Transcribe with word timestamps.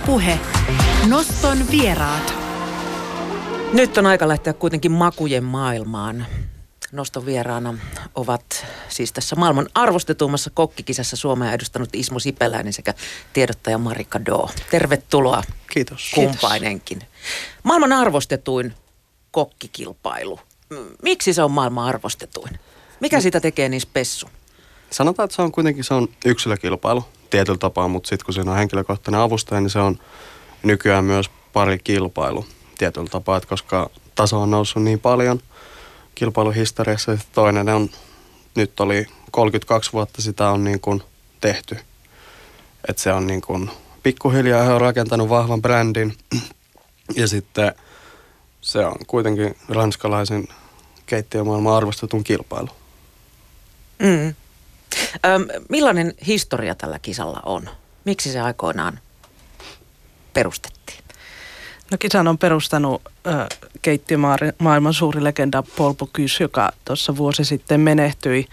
Ylepuhe. 0.00 0.38
Noston 1.06 1.58
vieraat. 1.70 2.34
Nyt 3.72 3.98
on 3.98 4.06
aika 4.06 4.28
lähteä 4.28 4.52
kuitenkin 4.52 4.92
makujen 4.92 5.44
maailmaan. 5.44 6.26
Noston 6.92 7.26
vieraana 7.26 7.78
ovat 8.14 8.66
siis 8.88 9.12
tässä 9.12 9.36
maailman 9.36 9.68
arvostetummassa 9.74 10.50
kokkikisassa 10.50 11.16
Suomea 11.16 11.52
edustanut 11.52 11.88
Ismo 11.92 12.18
Sipeläinen 12.18 12.72
sekä 12.72 12.94
tiedottaja 13.32 13.78
Marika 13.78 14.24
Do. 14.26 14.50
Tervetuloa 14.70 15.42
Kiitos. 15.72 16.10
kumpainenkin. 16.14 17.02
Maailman 17.62 17.92
arvostetuin 17.92 18.74
kokkikilpailu. 19.30 20.40
Miksi 21.02 21.32
se 21.32 21.42
on 21.42 21.50
maailman 21.50 21.84
arvostetuin? 21.84 22.58
Mikä 23.00 23.20
siitä 23.20 23.40
tekee 23.40 23.68
niin 23.68 23.80
spessu? 23.80 24.28
Sanotaan, 24.90 25.24
että 25.24 25.36
se 25.36 25.42
on 25.42 25.52
kuitenkin 25.52 25.84
se 25.84 25.94
on 25.94 26.08
yksilökilpailu 26.24 27.04
tietyllä 27.30 27.58
tapaa, 27.58 27.88
mutta 27.88 28.08
sitten 28.08 28.24
kun 28.24 28.34
siinä 28.34 28.50
on 28.50 28.56
henkilökohtainen 28.56 29.20
avustaja, 29.20 29.60
niin 29.60 29.70
se 29.70 29.78
on 29.78 29.98
nykyään 30.62 31.04
myös 31.04 31.30
pari 31.52 31.78
kilpailu 31.78 32.46
tietyllä 32.78 33.08
tapaa, 33.08 33.36
että 33.36 33.48
koska 33.48 33.90
taso 34.14 34.40
on 34.40 34.50
noussut 34.50 34.82
niin 34.82 35.00
paljon 35.00 35.40
kilpailuhistoriassa, 36.14 37.12
että 37.12 37.24
toinen 37.32 37.68
on, 37.68 37.90
nyt 38.54 38.80
oli 38.80 39.06
32 39.30 39.92
vuotta 39.92 40.22
sitä 40.22 40.50
on 40.50 40.64
niin 40.64 40.80
kuin 40.80 41.02
tehty. 41.40 41.76
Että 42.88 43.02
se 43.02 43.12
on 43.12 43.26
niin 43.26 43.40
kuin 43.40 43.70
pikkuhiljaa 44.02 44.62
he 44.62 44.72
on 44.72 44.80
rakentanut 44.80 45.28
vahvan 45.28 45.62
brändin 45.62 46.16
ja 47.16 47.26
sitten 47.26 47.74
se 48.60 48.86
on 48.86 48.96
kuitenkin 49.06 49.56
ranskalaisen 49.68 50.48
keittiömaailman 51.06 51.76
arvostetun 51.76 52.24
kilpailu. 52.24 52.68
Mm. 53.98 54.34
Öm, 55.26 55.46
millainen 55.68 56.14
historia 56.26 56.74
tällä 56.74 56.98
kisalla 56.98 57.40
on? 57.44 57.68
Miksi 58.04 58.32
se 58.32 58.40
aikoinaan 58.40 58.98
perustettiin? 60.34 60.98
No 61.90 61.98
kisan 61.98 62.28
on 62.28 62.38
perustanut 62.38 63.02
äh, 63.26 63.46
keittiömaailman 63.82 64.94
suuri 64.94 65.24
legenda 65.24 65.62
Paul 65.76 65.94
Bocuse, 65.94 66.44
joka 66.44 66.72
tuossa 66.84 67.16
vuosi 67.16 67.44
sitten 67.44 67.80
menehtyi 67.80 68.46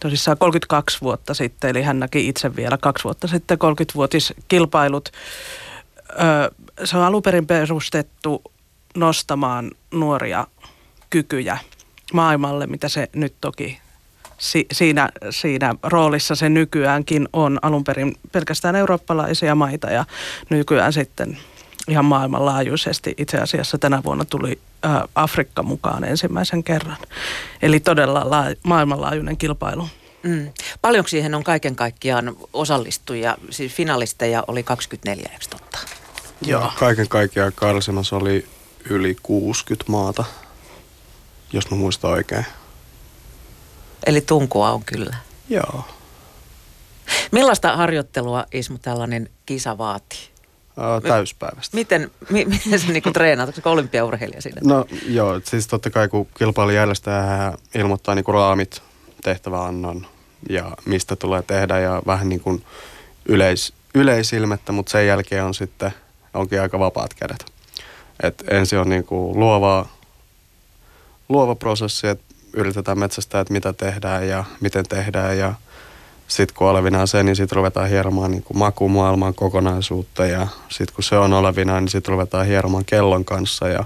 tosissaan 0.00 0.38
32 0.38 0.98
vuotta 1.00 1.34
sitten, 1.34 1.70
eli 1.70 1.82
hän 1.82 1.98
näki 1.98 2.28
itse 2.28 2.56
vielä 2.56 2.78
kaksi 2.78 3.04
vuotta 3.04 3.28
sitten 3.28 3.58
30-vuotiskilpailut. 3.58 5.08
Ö, 6.10 6.50
se 6.84 6.96
on 6.96 7.02
alun 7.02 7.22
perin 7.22 7.46
perustettu 7.46 8.42
nostamaan 8.96 9.70
nuoria 9.90 10.46
kykyjä 11.10 11.58
maailmalle, 12.12 12.66
mitä 12.66 12.88
se 12.88 13.08
nyt 13.12 13.34
toki 13.40 13.80
si- 14.38 14.66
siinä, 14.72 15.08
siinä 15.30 15.74
roolissa 15.82 16.34
se 16.34 16.48
nykyäänkin 16.48 17.28
on 17.32 17.58
alun 17.62 17.84
perin 17.84 18.16
pelkästään 18.32 18.76
eurooppalaisia 18.76 19.54
maita 19.54 19.90
ja 19.90 20.04
nykyään 20.50 20.92
sitten 20.92 21.38
ihan 21.88 22.04
maailmanlaajuisesti. 22.04 23.14
Itse 23.18 23.38
asiassa 23.38 23.78
tänä 23.78 24.02
vuonna 24.04 24.24
tuli 24.24 24.58
ä, 24.86 24.88
Afrikka 25.14 25.62
mukaan 25.62 26.04
ensimmäisen 26.04 26.64
kerran. 26.64 26.96
Eli 27.62 27.80
todella 27.80 28.30
la- 28.30 28.44
maailmanlaajuinen 28.62 29.36
kilpailu. 29.36 29.88
Mm. 30.22 30.52
Paljonko 30.82 31.08
siihen 31.08 31.34
on 31.34 31.44
kaiken 31.44 31.76
kaikkiaan 31.76 32.36
osallistujia, 32.52 33.36
siis 33.50 33.72
finalisteja 33.72 34.44
oli 34.48 34.62
24, 34.62 35.28
eikö 35.32 35.44
totta? 35.50 35.78
Joo. 36.46 36.72
Kaiken 36.78 37.08
kaikkiaan 37.08 37.52
karsimassa 37.54 38.16
oli 38.16 38.46
yli 38.90 39.16
60 39.22 39.92
maata, 39.92 40.24
jos 41.52 41.70
mä 41.70 41.76
muistan 41.76 42.10
oikein. 42.10 42.46
Eli 44.08 44.20
tunkua 44.20 44.70
on 44.70 44.84
kyllä. 44.84 45.16
Joo. 45.48 45.84
Millaista 47.32 47.76
harjoittelua 47.76 48.44
Ismo 48.52 48.78
tällainen 48.82 49.28
kisa 49.46 49.78
vaatii? 49.78 50.18
Täyspäivästä. 51.08 51.76
Miten, 51.76 52.10
mi, 52.30 52.44
miten 52.64 52.80
se 52.80 52.92
niinku 52.92 53.10
treenaat? 53.10 53.56
Onko 53.56 53.70
olympiaurheilija 53.70 54.42
siinä? 54.42 54.60
No 54.64 54.86
joo, 55.06 55.40
siis 55.44 55.66
totta 55.66 55.90
kai 55.90 56.08
kun 56.08 56.26
kilpailu 56.38 56.70
järjestää 56.70 57.54
ilmoittaa 57.74 58.14
niinku 58.14 58.32
raamit, 58.32 58.82
tehtäväannon 59.22 60.06
ja 60.48 60.76
mistä 60.84 61.16
tulee 61.16 61.42
tehdä 61.42 61.78
ja 61.78 62.02
vähän 62.06 62.28
niin 62.28 62.40
kuin 62.40 62.64
yleis, 63.26 63.72
yleisilmettä, 63.94 64.72
mutta 64.72 64.92
sen 64.92 65.06
jälkeen 65.06 65.44
on 65.44 65.54
sitten 65.54 65.92
onkin 66.34 66.60
aika 66.60 66.78
vapaat 66.78 67.14
kädet. 67.14 67.44
Et 68.22 68.44
ensin 68.50 68.78
on 68.78 68.88
niinku 68.88 69.32
luova, 69.34 69.86
luova 71.28 71.54
prosessi, 71.54 72.06
että 72.06 72.27
yritetään 72.52 72.98
metsästää, 72.98 73.40
että 73.40 73.52
mitä 73.52 73.72
tehdään 73.72 74.28
ja 74.28 74.44
miten 74.60 74.84
tehdään 74.88 75.38
ja 75.38 75.54
sitten 76.28 76.54
kun 76.56 76.68
olevinaan 76.68 77.08
se, 77.08 77.22
niin 77.22 77.36
sitten 77.36 77.56
ruvetaan 77.56 77.88
hieromaan 77.88 78.30
niin 78.30 78.42
kuin 78.42 78.58
makumaailman 78.58 79.34
kokonaisuutta 79.34 80.26
ja 80.26 80.46
sitten 80.68 80.94
kun 80.94 81.04
se 81.04 81.16
on 81.16 81.32
olevinaan, 81.32 81.84
niin 81.84 81.90
sitten 81.90 82.12
ruvetaan 82.12 82.46
hieromaan 82.46 82.84
kellon 82.84 83.24
kanssa 83.24 83.68
ja 83.68 83.84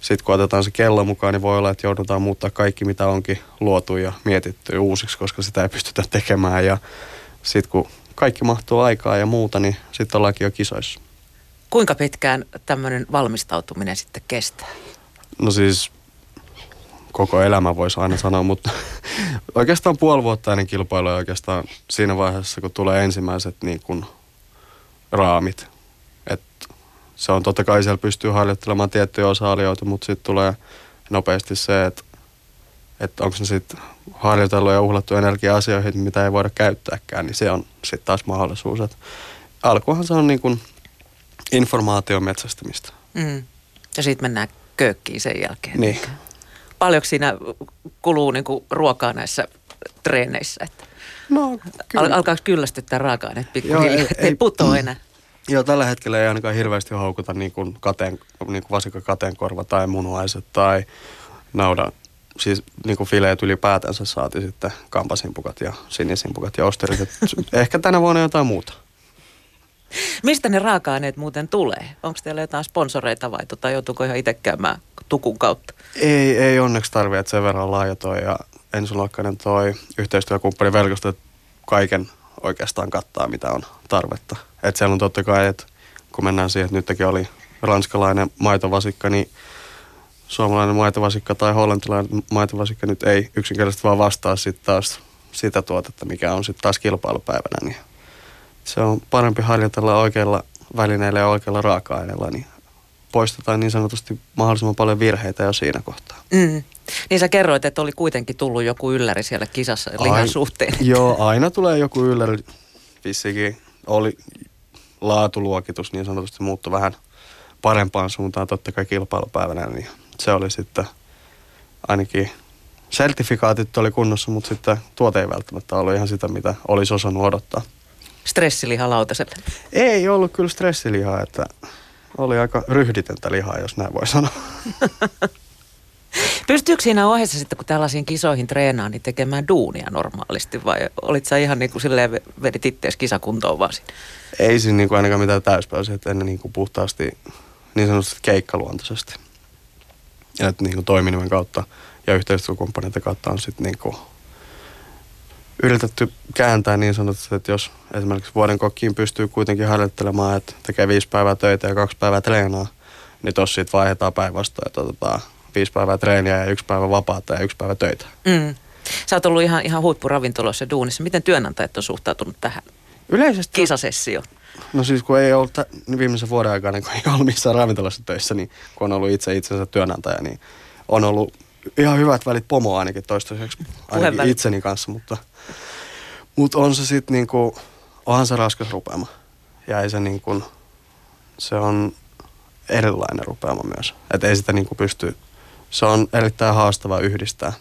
sitten 0.00 0.24
kun 0.24 0.34
otetaan 0.34 0.64
se 0.64 0.70
kello 0.70 1.04
mukaan, 1.04 1.34
niin 1.34 1.42
voi 1.42 1.58
olla, 1.58 1.70
että 1.70 1.86
joudutaan 1.86 2.22
muuttaa 2.22 2.50
kaikki, 2.50 2.84
mitä 2.84 3.06
onkin 3.06 3.38
luotu 3.60 3.96
ja 3.96 4.12
mietitty 4.24 4.78
uusiksi, 4.78 5.18
koska 5.18 5.42
sitä 5.42 5.62
ei 5.62 5.68
pystytä 5.68 6.02
tekemään 6.10 6.66
ja 6.66 6.78
sitten 7.42 7.70
kun 7.70 7.88
kaikki 8.14 8.44
mahtuu 8.44 8.80
aikaa 8.80 9.16
ja 9.16 9.26
muuta, 9.26 9.60
niin 9.60 9.76
sitten 9.92 10.18
ollaankin 10.18 10.44
jo 10.44 10.50
kisoissa. 10.50 11.00
Kuinka 11.70 11.94
pitkään 11.94 12.44
tämmöinen 12.66 13.06
valmistautuminen 13.12 13.96
sitten 13.96 14.22
kestää? 14.28 14.68
No 15.38 15.50
siis 15.50 15.90
koko 17.18 17.42
elämä 17.42 17.76
voisi 17.76 18.00
aina 18.00 18.16
sanoa, 18.16 18.42
mutta 18.42 18.70
oikeastaan 19.54 19.96
puoli 19.96 20.22
vuotta 20.22 20.52
ennen 20.52 20.66
kilpailua 20.66 21.14
oikeastaan 21.14 21.64
siinä 21.90 22.16
vaiheessa, 22.16 22.60
kun 22.60 22.70
tulee 22.70 23.04
ensimmäiset 23.04 23.56
niin 23.62 23.80
kuin 23.80 24.04
raamit. 25.12 25.66
Et 26.26 26.40
se 27.16 27.32
on 27.32 27.42
totta 27.42 27.64
kai 27.64 27.82
siellä 27.82 27.98
pystyy 27.98 28.30
harjoittelemaan 28.30 28.90
tiettyjä 28.90 29.28
osa-alueita, 29.28 29.84
mutta 29.84 30.04
sitten 30.04 30.24
tulee 30.24 30.54
nopeasti 31.10 31.56
se, 31.56 31.86
että 31.86 32.02
että 33.00 33.24
onko 33.24 33.36
ne 33.40 33.46
sitten 33.46 33.80
harjoitellut 34.12 34.72
ja 34.72 34.80
uhlattu 34.80 35.14
energiaa 35.14 35.56
asioihin, 35.56 35.98
mitä 35.98 36.24
ei 36.24 36.32
voida 36.32 36.50
käyttääkään, 36.54 37.26
niin 37.26 37.34
se 37.34 37.50
on 37.50 37.64
sitten 37.84 38.06
taas 38.06 38.26
mahdollisuus. 38.26 38.80
Et 38.80 38.96
alkuhan 39.62 40.06
se 40.06 40.14
on 40.14 40.26
niin 40.26 40.40
kuin 40.40 40.60
informaation 41.52 42.24
metsästämistä. 42.24 42.92
Mm. 43.14 43.42
Ja 43.96 44.02
sitten 44.02 44.24
mennään 44.24 44.48
köökkiin 44.76 45.20
sen 45.20 45.40
jälkeen. 45.40 45.80
Niin. 45.80 46.00
Paljonko 46.78 47.04
siinä 47.04 47.34
kuluu 48.02 48.30
niinku 48.30 48.66
ruokaa 48.70 49.12
näissä 49.12 49.48
treeneissä? 50.02 50.64
Että 50.64 50.84
No, 51.28 51.58
al- 51.96 52.12
alkaako 52.12 52.40
kyllästyttää 52.44 52.98
raaka-aineet 52.98 53.52
pikkuhiljaa, 53.52 53.94
ei- 53.94 54.00
ettei 54.10 54.26
ei- 54.28 54.34
putoa 54.34 54.76
enää? 54.78 54.96
Joo, 55.48 55.62
tällä 55.64 55.84
hetkellä 55.84 56.20
ei 56.20 56.28
ainakaan 56.28 56.54
hirveästi 56.54 56.94
houkuta 56.94 57.34
niin 57.34 57.52
kuin 57.52 57.76
kateen, 57.80 58.18
niin 58.48 58.62
kuin 58.62 58.70
vasikka 58.70 59.00
kateenkorva 59.00 59.64
tai 59.64 59.86
munuaiset 59.86 60.44
tai 60.52 60.84
naudan, 61.52 61.92
siis 62.40 62.62
niin 62.86 62.96
kuin 62.96 63.08
fileet 63.08 63.42
ylipäätänsä 63.42 64.04
saati 64.04 64.40
sitten 64.40 64.72
kampasimpukat 64.90 65.60
ja 65.60 65.72
sinisimpukat 65.88 66.56
ja 66.58 66.66
osterit. 66.66 67.08
Ehkä 67.52 67.78
tänä 67.78 68.00
vuonna 68.00 68.20
jotain 68.22 68.46
muuta. 68.46 68.72
Mistä 70.22 70.48
ne 70.48 70.58
raaka-aineet 70.58 71.16
muuten 71.16 71.48
tulee? 71.48 71.90
Onko 72.02 72.18
teillä 72.24 72.40
jotain 72.40 72.64
sponsoreita 72.64 73.30
vai 73.30 73.46
tota, 73.46 73.70
joutuuko 73.70 74.04
ihan 74.04 74.16
itse 74.16 74.34
käymään 74.34 74.80
tukun 75.08 75.38
kautta? 75.38 75.74
Ei, 75.96 76.38
ei 76.38 76.58
onneksi 76.58 76.92
tarvitse, 76.92 77.18
että 77.18 77.30
sen 77.30 77.42
verran 77.42 77.70
laaja 77.70 77.96
toi 77.96 78.22
ja 78.22 78.38
ensiluokkainen 78.72 79.36
toi 79.36 79.74
yhteistyökumppani 79.98 80.72
verkosto, 80.72 81.14
kaiken 81.66 82.08
oikeastaan 82.42 82.90
kattaa, 82.90 83.28
mitä 83.28 83.52
on 83.52 83.62
tarvetta. 83.88 84.36
Et 84.62 84.76
siellä 84.76 84.92
on 84.92 84.98
totta 84.98 85.24
kai, 85.24 85.46
että 85.46 85.64
kun 86.12 86.24
mennään 86.24 86.50
siihen, 86.50 86.64
että 86.66 86.92
nytkin 86.92 87.06
oli 87.06 87.28
ranskalainen 87.62 88.30
maitovasikka, 88.38 89.10
niin 89.10 89.30
suomalainen 90.28 90.76
maitovasikka 90.76 91.34
tai 91.34 91.52
hollantilainen 91.52 92.22
maitovasikka 92.30 92.86
nyt 92.86 93.02
ei 93.02 93.30
yksinkertaisesti 93.36 93.84
vaan 93.84 93.98
vastaa 93.98 94.36
sitten 94.36 94.64
taas 94.64 95.00
sitä 95.32 95.62
tuotetta, 95.62 96.06
mikä 96.06 96.34
on 96.34 96.44
sitten 96.44 96.62
taas 96.62 96.78
kilpailupäivänä. 96.78 97.58
Niin 97.62 97.76
se 98.68 98.80
on 98.80 99.00
parempi 99.10 99.42
harjoitella 99.42 100.00
oikeilla 100.00 100.44
välineillä 100.76 101.18
ja 101.18 101.28
oikeilla 101.28 101.62
raaka-aineilla, 101.62 102.30
niin 102.30 102.46
poistetaan 103.12 103.60
niin 103.60 103.70
sanotusti 103.70 104.20
mahdollisimman 104.36 104.74
paljon 104.74 104.98
virheitä 104.98 105.42
jo 105.44 105.52
siinä 105.52 105.80
kohtaa. 105.84 106.22
Mm. 106.32 106.62
Niin 107.10 107.20
sä 107.20 107.28
kerroit, 107.28 107.64
että 107.64 107.82
oli 107.82 107.92
kuitenkin 107.92 108.36
tullut 108.36 108.62
joku 108.62 108.92
ylläri 108.92 109.22
siellä 109.22 109.46
kisassa 109.46 109.90
lihan 110.00 110.20
Ai- 110.20 110.28
suhteen. 110.28 110.74
Joo, 110.86 111.26
aina 111.26 111.50
tulee 111.50 111.78
joku 111.78 112.04
ylläri. 112.04 112.38
Vissikin 113.04 113.58
oli 113.86 114.16
laatuluokitus 115.00 115.92
niin 115.92 116.04
sanotusti 116.04 116.42
muuttui 116.42 116.72
vähän 116.72 116.96
parempaan 117.62 118.10
suuntaan 118.10 118.46
totta 118.46 118.72
kai 118.72 118.84
kilpailupäivänä, 118.84 119.66
niin 119.66 119.86
se 120.20 120.32
oli 120.32 120.50
sitten 120.50 120.84
ainakin 121.88 122.30
sertifikaatit 122.90 123.76
oli 123.76 123.90
kunnossa, 123.90 124.30
mutta 124.30 124.48
sitten 124.48 124.76
tuote 124.96 125.20
ei 125.20 125.28
välttämättä 125.28 125.76
ollut 125.76 125.94
ihan 125.94 126.08
sitä, 126.08 126.28
mitä 126.28 126.54
olisi 126.68 126.94
osannut 126.94 127.24
odottaa. 127.24 127.62
Stressiliha 128.28 128.90
lautaselle. 128.90 129.34
Ei 129.72 130.08
ollut 130.08 130.32
kyllä 130.32 130.48
stressilihaa, 130.48 131.22
että 131.22 131.46
oli 132.18 132.38
aika 132.38 132.62
ryhditöntä 132.68 133.32
lihaa, 133.32 133.58
jos 133.58 133.76
näin 133.76 133.94
voi 133.94 134.06
sanoa. 134.06 134.30
Pystyykö 136.46 136.82
siinä 136.82 137.08
ohessa 137.08 137.38
sitten, 137.38 137.56
kun 137.56 137.66
tällaisiin 137.66 138.04
kisoihin 138.04 138.46
treenaa, 138.46 138.88
niin 138.88 139.02
tekemään 139.02 139.48
duunia 139.48 139.86
normaalisti 139.90 140.64
vai 140.64 140.78
olit 141.02 141.26
sä 141.26 141.36
ihan 141.36 141.58
niin 141.58 141.70
kuin 141.70 141.82
silleen 141.82 142.20
vedit 142.42 142.66
ittees 142.66 142.96
kisakuntoon 142.96 143.58
vaan 143.58 143.72
siinä? 143.72 143.92
Ei 144.38 144.60
siinä 144.60 144.76
niin 144.76 144.88
kuin 144.88 144.96
ainakaan 144.96 145.20
mitään 145.20 145.42
täyspäisiä, 145.42 145.94
että 145.94 146.10
ennen 146.10 146.26
niin 146.26 146.38
kuin 146.38 146.52
puhtaasti 146.52 147.18
niin 147.74 147.88
sanotusti 147.88 148.18
keikkaluontoisesti. 148.22 149.14
Ja 150.38 150.48
että 150.48 150.64
niin 150.64 150.74
kuin 150.74 150.84
toiminimen 150.84 151.28
kautta 151.28 151.64
ja 152.06 152.14
yhteistyökumppaneiden 152.14 153.02
kautta 153.02 153.30
on 153.30 153.38
sitten 153.38 153.64
niin 153.64 153.78
kuin 153.78 153.96
yritetty 155.62 156.12
kääntää 156.34 156.76
niin 156.76 156.94
sanotusti, 156.94 157.34
että 157.34 157.52
jos 157.52 157.70
esimerkiksi 157.94 158.32
vuoden 158.34 158.58
kokkiin 158.58 158.94
pystyy 158.94 159.28
kuitenkin 159.28 159.66
harjoittelemaan, 159.66 160.36
että 160.36 160.52
tekee 160.66 160.88
viisi 160.88 161.08
päivää 161.08 161.36
töitä 161.36 161.68
ja 161.68 161.74
kaksi 161.74 161.96
päivää 162.00 162.20
treenaa, 162.20 162.66
niin 163.22 163.34
tossa 163.34 163.54
sitten 163.54 163.78
vaihdetaan 163.78 164.12
päinvastoin, 164.12 164.68
että 164.68 164.80
otetaan 164.80 165.20
viisi 165.54 165.72
päivää 165.72 165.98
treeniä 165.98 166.36
ja 166.36 166.44
yksi 166.44 166.64
päivä 166.64 166.90
vapaata 166.90 167.34
ja 167.34 167.40
yksi 167.40 167.56
päivä 167.56 167.74
töitä. 167.74 168.04
Mm. 168.24 168.54
Sä 169.06 169.16
oot 169.16 169.26
ollut 169.26 169.42
ihan, 169.42 169.66
ihan 169.66 169.82
huippuravintolossa 169.82 170.70
duunissa. 170.70 171.02
Miten 171.02 171.22
työnantajat 171.22 171.76
on 171.76 171.82
suhtautunut 171.82 172.36
tähän 172.40 172.62
Yleisesti 173.08 173.52
kisasessioon? 173.52 174.24
No 174.72 174.84
siis 174.84 175.02
kun 175.02 175.18
ei 175.18 175.32
ollut 175.32 175.52
t- 175.52 175.98
viimeisen 175.98 176.28
vuoden 176.28 176.52
aikana, 176.52 176.80
kun 176.80 176.90
ei 176.92 177.02
ollut 177.06 177.26
missään 177.26 177.54
ravintolassa 177.54 178.02
töissä, 178.06 178.34
niin 178.34 178.50
kun 178.76 178.92
on 178.92 178.96
ollut 178.96 179.10
itse 179.10 179.36
itsensä 179.36 179.66
työnantaja, 179.66 180.22
niin 180.22 180.40
on 180.88 181.04
ollut 181.04 181.32
ihan 181.76 181.98
hyvät 181.98 182.26
välit 182.26 182.44
pomo 182.48 182.76
ainakin 182.76 183.02
toistaiseksi, 183.06 183.58
ainakin 183.90 184.28
itseni 184.28 184.60
kanssa, 184.60 184.90
mutta, 184.90 185.16
mutta 186.36 186.58
on 186.58 186.74
se 186.74 186.86
sitten 186.86 187.14
niinku, 187.14 187.56
onhan 188.06 188.26
se 188.26 188.36
raskas 188.36 188.70
rupeama. 188.70 189.06
Ja 189.66 189.80
ei 189.80 189.90
se 189.90 190.00
niinku, 190.00 190.42
se 191.38 191.54
on 191.54 191.92
erilainen 192.68 193.26
rupeama 193.26 193.62
myös. 193.76 193.94
Että 194.14 194.28
ei 194.28 194.36
sitä 194.36 194.52
niinku 194.52 194.74
pysty, 194.74 195.16
se 195.70 195.86
on 195.86 196.08
erittäin 196.12 196.54
haastava 196.54 196.98
yhdistää 196.98 197.52